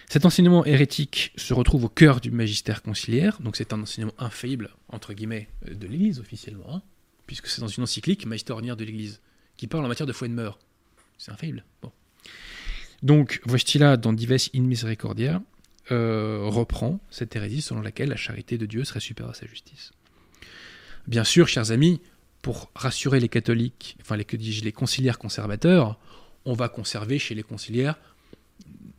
[0.08, 4.70] Cet enseignement hérétique se retrouve au cœur du magistère conciliaire, donc c'est un enseignement infaillible,
[4.88, 6.82] entre guillemets, de l'Église officiellement, hein,
[7.26, 9.20] puisque c'est dans une encyclique, Magistère ordinaire de l'Église,
[9.56, 10.58] qui parle en matière de foi et de mœurs.
[11.16, 11.64] C'est infaillible.
[13.02, 15.42] Donc, Wojtyla, dans Dives in Misericordia,
[15.90, 19.92] euh, reprend cette hérésie selon laquelle la charité de Dieu serait supérieure à sa justice.
[21.06, 22.00] Bien sûr, chers amis,
[22.42, 25.98] pour rassurer les catholiques, enfin les, les conciliaires conservateurs,
[26.44, 27.96] on va conserver chez les conciliaires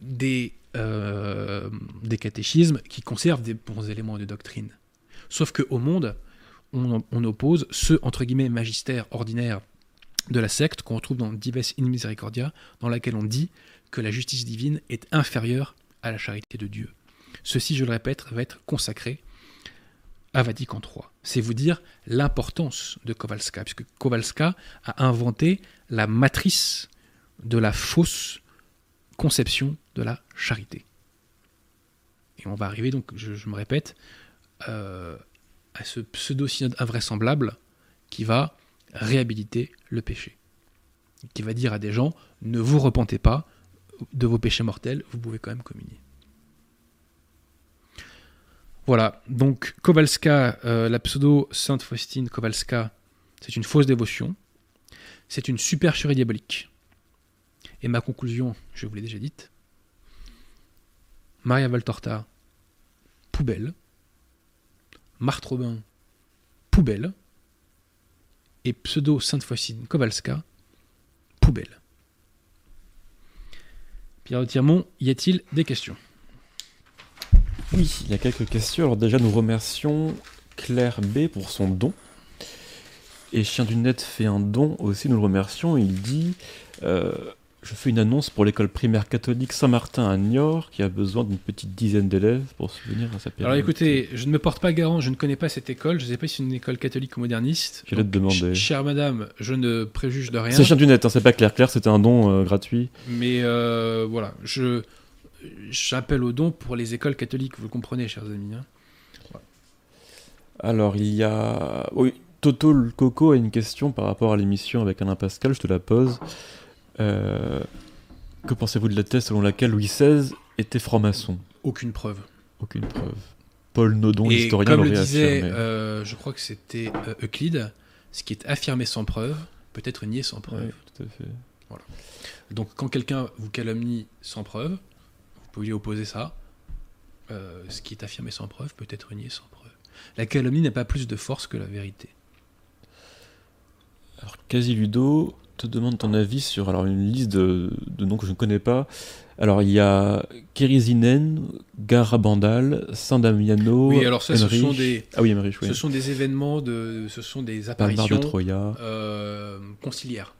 [0.01, 1.69] des, euh,
[2.03, 4.69] des catéchismes qui conservent des bons éléments de doctrine.
[5.29, 6.15] Sauf qu'au monde,
[6.71, 9.61] on, oppose ce, entre guillemets, magistère ordinaire
[10.29, 13.49] de la secte qu'on retrouve dans Dives in Misericordia, dans laquelle on dit
[13.91, 16.89] que la justice divine est inférieure à la charité de Dieu.
[17.43, 19.21] Ceci, je le répète, va être consacré
[20.33, 21.03] à Vatican III.
[21.21, 26.89] C'est vous dire l'importance de Kowalska, puisque Kowalska a inventé la matrice
[27.43, 28.41] de la fausse
[29.17, 30.85] conception de la charité.
[32.39, 33.95] Et on va arriver donc, je, me répète,
[34.67, 35.17] euh,
[35.73, 37.57] à ce pseudo-synode invraisemblable
[38.09, 38.57] qui va
[38.93, 40.37] réhabiliter le péché.
[41.33, 43.47] Qui va dire à des gens, ne vous repentez pas
[44.11, 46.02] de vos péchés mortels, vous pouvez quand même communier.
[48.85, 52.91] Voilà, donc Kowalska, euh, la pseudo Sainte Faustine Kowalska,
[53.39, 54.35] c'est une fausse dévotion,
[55.29, 56.69] c'est une supercherie diabolique.
[57.81, 59.51] Et ma conclusion, je vous l'ai déjà dite,
[61.45, 62.27] Maria Valtorta,
[63.31, 63.73] poubelle,
[65.19, 65.81] Marthe Robin,
[66.69, 67.13] poubelle,
[68.65, 70.43] et pseudo Sainte Faustine Kowalska,
[71.39, 71.79] poubelle.
[74.25, 75.95] Pierre Tirmont, y a-t-il des questions?
[77.75, 78.85] Oui, il y a quelques questions.
[78.85, 80.13] Alors déjà, nous remercions
[80.55, 81.93] Claire B pour son don.
[83.31, 85.75] Et Chien du Net fait un don aussi, nous le remercions.
[85.75, 86.33] Il dit
[86.83, 87.11] euh,
[87.63, 91.39] Je fais une annonce pour l'école primaire catholique Saint-Martin à Niort qui a besoin d'une
[91.39, 93.51] petite dizaine d'élèves pour subvenir à sa période.
[93.51, 96.05] Alors écoutez, je ne me porte pas garant, je ne connais pas cette école, je
[96.05, 97.83] ne sais pas si c'est une école catholique ou moderniste.
[97.87, 98.37] J'allais te demander.
[98.37, 100.55] Ch chère madame, je ne préjuge de rien.
[100.55, 101.55] C'est Chien du Net, hein, c'est pas Claire.
[101.55, 102.89] Claire, c'était un don euh, gratuit.
[103.07, 104.83] Mais euh, voilà, je
[105.69, 108.55] j'appelle au don pour les écoles catholiques, vous le comprenez, chers amis.
[108.55, 108.65] hein.
[110.59, 111.89] Alors, il y a.
[111.93, 115.59] Oui, Toto le Coco a une question par rapport à l'émission avec Alain Pascal, je
[115.59, 116.19] te la pose.
[116.99, 117.59] Euh,
[118.47, 121.37] Que pensez-vous de la thèse selon laquelle Louis XVI était franc-maçon?
[121.63, 122.19] Aucune preuve.
[122.59, 123.15] Aucune preuve.
[123.73, 125.51] Paul Nodon, Et l'historien, comme le l'aurait disait, affirmé.
[125.53, 127.71] euh, je crois que c'était euh, Euclide,
[128.11, 129.35] ce qui est affirmé sans preuve
[129.73, 130.65] peut être nié sans preuve.
[130.65, 131.29] Ouais, tout à fait.
[132.51, 134.77] Donc quand quelqu'un vous calomnie sans preuve,
[135.53, 136.35] pouvez lui opposer ça.
[137.31, 139.71] Euh, ce qui est affirmé sans preuve peut être nié sans preuve.
[140.17, 142.09] La calomnie n'a pas plus de force que la vérité.
[144.19, 148.31] Alors, Quasi-Ludo te demande ton avis sur alors, une liste de, de noms que je
[148.31, 148.87] ne connais pas.
[149.37, 151.47] Alors, il y a Kérizinen,
[151.79, 153.89] Garabandal, Saint-Damiano.
[153.89, 155.67] Oui, alors ça, ce sont des, Ah oui, Emmerich, oui.
[155.67, 157.81] ce sont des événements, de, ce sont des Palmar de
[158.13, 158.75] apparitions Troya.
[158.79, 160.35] euh, conciliaires.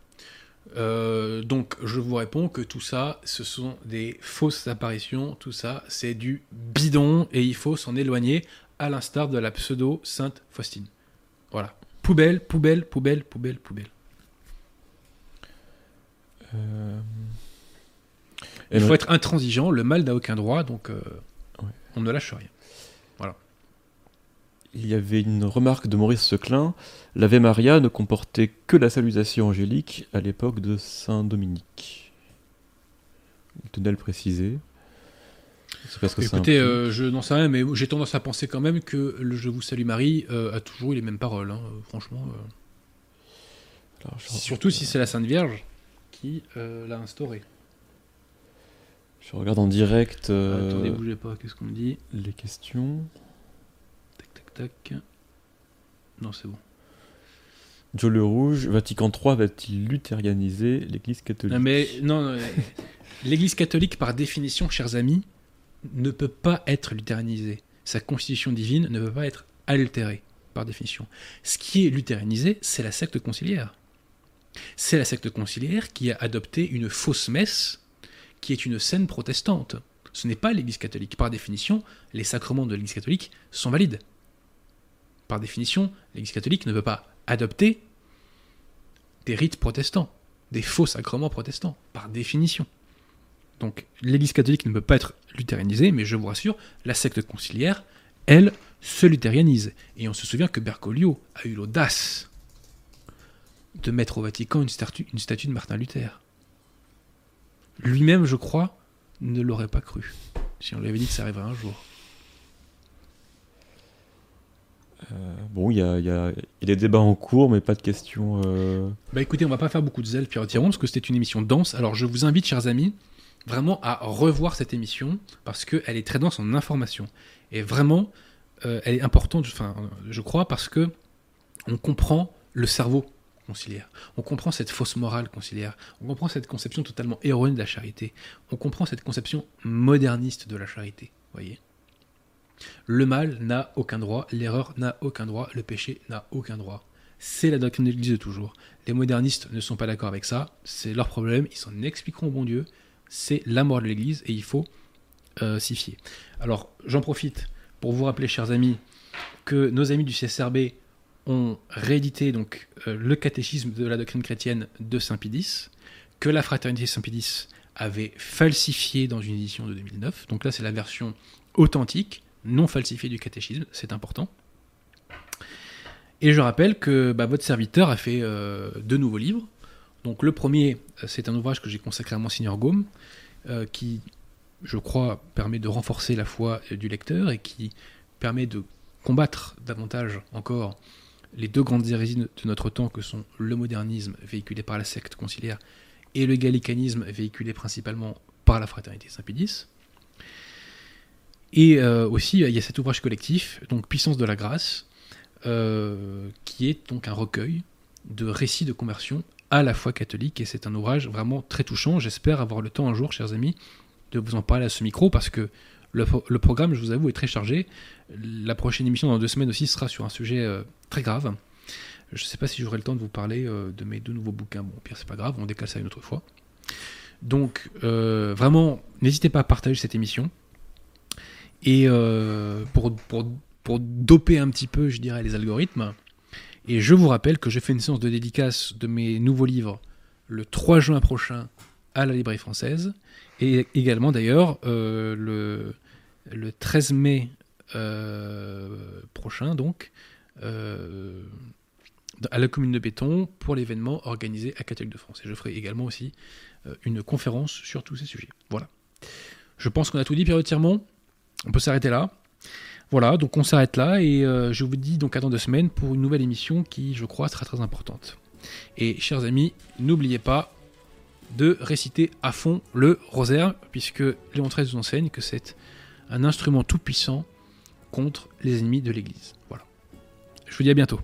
[0.75, 5.35] Euh, donc, je vous réponds que tout ça, ce sont des fausses apparitions.
[5.35, 8.43] Tout ça, c'est du bidon et il faut s'en éloigner,
[8.79, 10.85] à l'instar de la pseudo Sainte Faustine.
[11.51, 11.75] Voilà.
[12.01, 13.87] Poubelle, poubelle, poubelle, poubelle, poubelle.
[16.55, 16.99] Euh,
[18.71, 19.71] Il faut être intransigeant.
[19.71, 20.99] Le mal n'a aucun droit, donc euh,
[21.61, 21.69] Ouais.
[21.95, 22.47] on ne lâche rien.
[24.75, 26.73] Il y avait une remarque de Maurice Seclin.
[27.15, 32.11] L'Ave Maria ne comportait que la salutation angélique à l'époque de Saint Dominique.
[33.63, 34.57] Il tenait à le préciser.
[36.01, 38.81] Parce que Écoutez, euh, je n'en sais rien, mais j'ai tendance à penser quand même
[38.81, 41.51] que le Je vous salue Marie euh, a toujours eu les mêmes paroles.
[41.51, 45.63] hein, euh, franchement, euh, Alors, surtout si c'est la Sainte Vierge
[46.11, 47.41] qui l'a instauré.
[49.19, 51.35] je regarde en direct Attendez, bougez pas.
[51.39, 51.97] Qu'est-ce qu'on me dit?
[52.13, 53.03] les questions.
[54.53, 54.93] Tac.
[56.21, 56.57] Non, c'est bon.
[57.95, 62.37] Joe le Rouge, Vatican III va-t-il luthérianiser l'Église catholique Non, mais non,
[63.23, 65.21] l'Église catholique, par définition, chers amis,
[65.93, 67.61] ne peut pas être luthérianisée.
[67.85, 70.23] Sa constitution divine ne peut pas être altérée,
[70.53, 71.05] par définition.
[71.43, 73.75] Ce qui est luthérianisé, c'est la secte conciliaire.
[74.75, 77.81] C'est la secte conciliaire qui a adopté une fausse messe,
[78.41, 79.75] qui est une scène protestante.
[80.13, 81.15] Ce n'est pas l'Église catholique.
[81.15, 81.83] Par définition,
[82.13, 83.99] les sacrements de l'Église catholique sont valides.
[85.27, 87.81] Par définition, l'Église catholique ne peut pas adopter
[89.25, 90.09] des rites protestants
[90.53, 92.65] des faux sacrements protestants, par définition.
[93.59, 96.55] Donc l'Église catholique ne peut pas être luthérianisée, mais je vous rassure,
[96.85, 97.83] la secte conciliaire,
[98.27, 99.73] elle, se luthérianise.
[99.97, 102.29] Et on se souvient que Bergoglio a eu l'audace
[103.81, 106.21] de mettre au Vatican une statue de Martin Luther.
[107.79, 108.77] Lui-même, je crois,
[109.21, 110.13] ne l'aurait pas cru,
[110.59, 111.73] si on lui avait dit que ça arriverait un jour.
[115.11, 116.31] Euh, Bon, il y y y a
[116.61, 118.41] des débats en cours, mais pas de questions.
[118.45, 120.99] euh, Bah écoutez, on va pas faire beaucoup de zèle, Pierre Tiron, parce que c'était
[121.07, 121.75] une émission dense.
[121.75, 122.93] Alors je vous invite, chers amis,
[123.45, 127.07] vraiment à revoir cette émission, parce qu'elle est très dense en informations.
[127.51, 128.11] Et vraiment,
[128.65, 129.75] euh, elle est importante, enfin,
[130.09, 130.89] je crois, parce que
[131.67, 133.05] on comprend le cerveau
[133.47, 133.89] conciliaire.
[134.17, 135.75] On comprend cette fausse morale conciliaire.
[136.01, 138.13] On comprend cette conception totalement erronée de la charité.
[138.51, 141.11] On comprend cette conception moderniste de la charité.
[141.33, 141.59] Voyez
[142.85, 146.87] Le mal n'a aucun droit, l'erreur n'a aucun droit, le péché n'a aucun droit.
[147.19, 148.53] C'est la doctrine de l'Église de toujours.
[148.87, 152.31] Les modernistes ne sont pas d'accord avec ça, c'est leur problème, ils s'en expliqueront au
[152.31, 152.65] bon Dieu,
[153.07, 154.65] c'est la mort de l'Église et il faut
[155.41, 155.95] euh, s'y fier.
[156.39, 157.47] Alors j'en profite
[157.79, 158.77] pour vous rappeler, chers amis,
[159.45, 160.73] que nos amis du CSRB
[161.25, 165.69] ont réédité donc euh, le catéchisme de la doctrine chrétienne de Saint Pidis,
[166.19, 170.27] que la fraternité Saint Pidis avait falsifié dans une édition de 2009.
[170.27, 171.13] Donc là, c'est la version
[171.55, 174.27] authentique, non falsifiée du catéchisme, c'est important.
[176.21, 179.45] Et je rappelle que bah, votre serviteur a fait euh, deux nouveaux livres.
[180.03, 182.85] Donc le premier, euh, c'est un ouvrage que j'ai consacré à Monseigneur Gaume,
[183.49, 184.01] euh, qui,
[184.63, 187.71] je crois, permet de renforcer la foi du lecteur et qui
[188.19, 188.63] permet de
[189.03, 190.79] combattre davantage encore
[191.35, 195.15] les deux grandes hérésies de notre temps que sont le modernisme véhiculé par la secte
[195.15, 195.59] conciliaire
[196.15, 198.15] et le gallicanisme véhiculé principalement
[198.45, 199.67] par la fraternité Saint-Pédis.
[201.53, 204.87] Et euh, aussi, il y a cet ouvrage collectif, donc Puissance de la grâce,
[205.45, 207.61] euh, qui est donc un recueil
[208.05, 211.99] de récits de conversion à la foi catholique, et c'est un ouvrage vraiment très touchant.
[211.99, 213.55] J'espère avoir le temps un jour, chers amis,
[214.11, 215.49] de vous en parler à ce micro, parce que
[215.91, 216.05] le,
[216.39, 217.67] programme, je vous avoue, est très chargé.
[218.19, 221.35] La prochaine émission dans deux semaines aussi sera sur un sujet euh, très grave.
[222.13, 224.31] Je ne sais pas si j'aurai le temps de vous parler de mes deux nouveaux
[224.31, 224.63] bouquins.
[224.63, 226.23] Bon, au pire, c'est pas grave, on décale ça une autre fois.
[227.23, 230.29] Donc, vraiment, n'hésitez pas à partager cette émission.
[231.63, 233.31] Et euh, pour, pour,
[233.63, 235.93] pour doper un petit peu, je dirais, les algorithmes.
[236.67, 239.81] Et je vous rappelle que je fais une séance de dédicace de mes nouveaux livres
[240.27, 241.49] le 3 juin prochain
[241.95, 242.93] à la librairie française.
[243.39, 245.75] Et également, d'ailleurs, euh, le,
[246.25, 247.29] le 13 mai
[247.75, 249.91] euh, prochain, donc,
[252.31, 255.21] à la commune de Béton pour l'événement organisé à Catholique de France.
[255.25, 256.11] Et je ferai également aussi
[256.83, 258.29] une conférence sur tous ces sujets.
[258.49, 258.69] Voilà.
[259.57, 260.83] Je pense qu'on a tout dit, Pierre Tirmont?
[261.45, 262.09] On peut s'arrêter là.
[262.91, 265.69] Voilà, donc on s'arrête là et euh, je vous dis donc à dans deux semaines
[265.69, 268.17] pour une nouvelle émission qui, je crois, sera très importante.
[268.77, 270.53] Et chers amis, n'oubliez pas
[271.37, 274.03] de réciter à fond le rosaire, puisque
[274.35, 275.55] Léon XIII vous enseigne que c'est
[276.09, 277.25] un instrument tout puissant
[277.91, 279.33] contre les ennemis de l'Église.
[279.49, 279.63] Voilà.
[280.45, 280.99] Je vous dis à bientôt.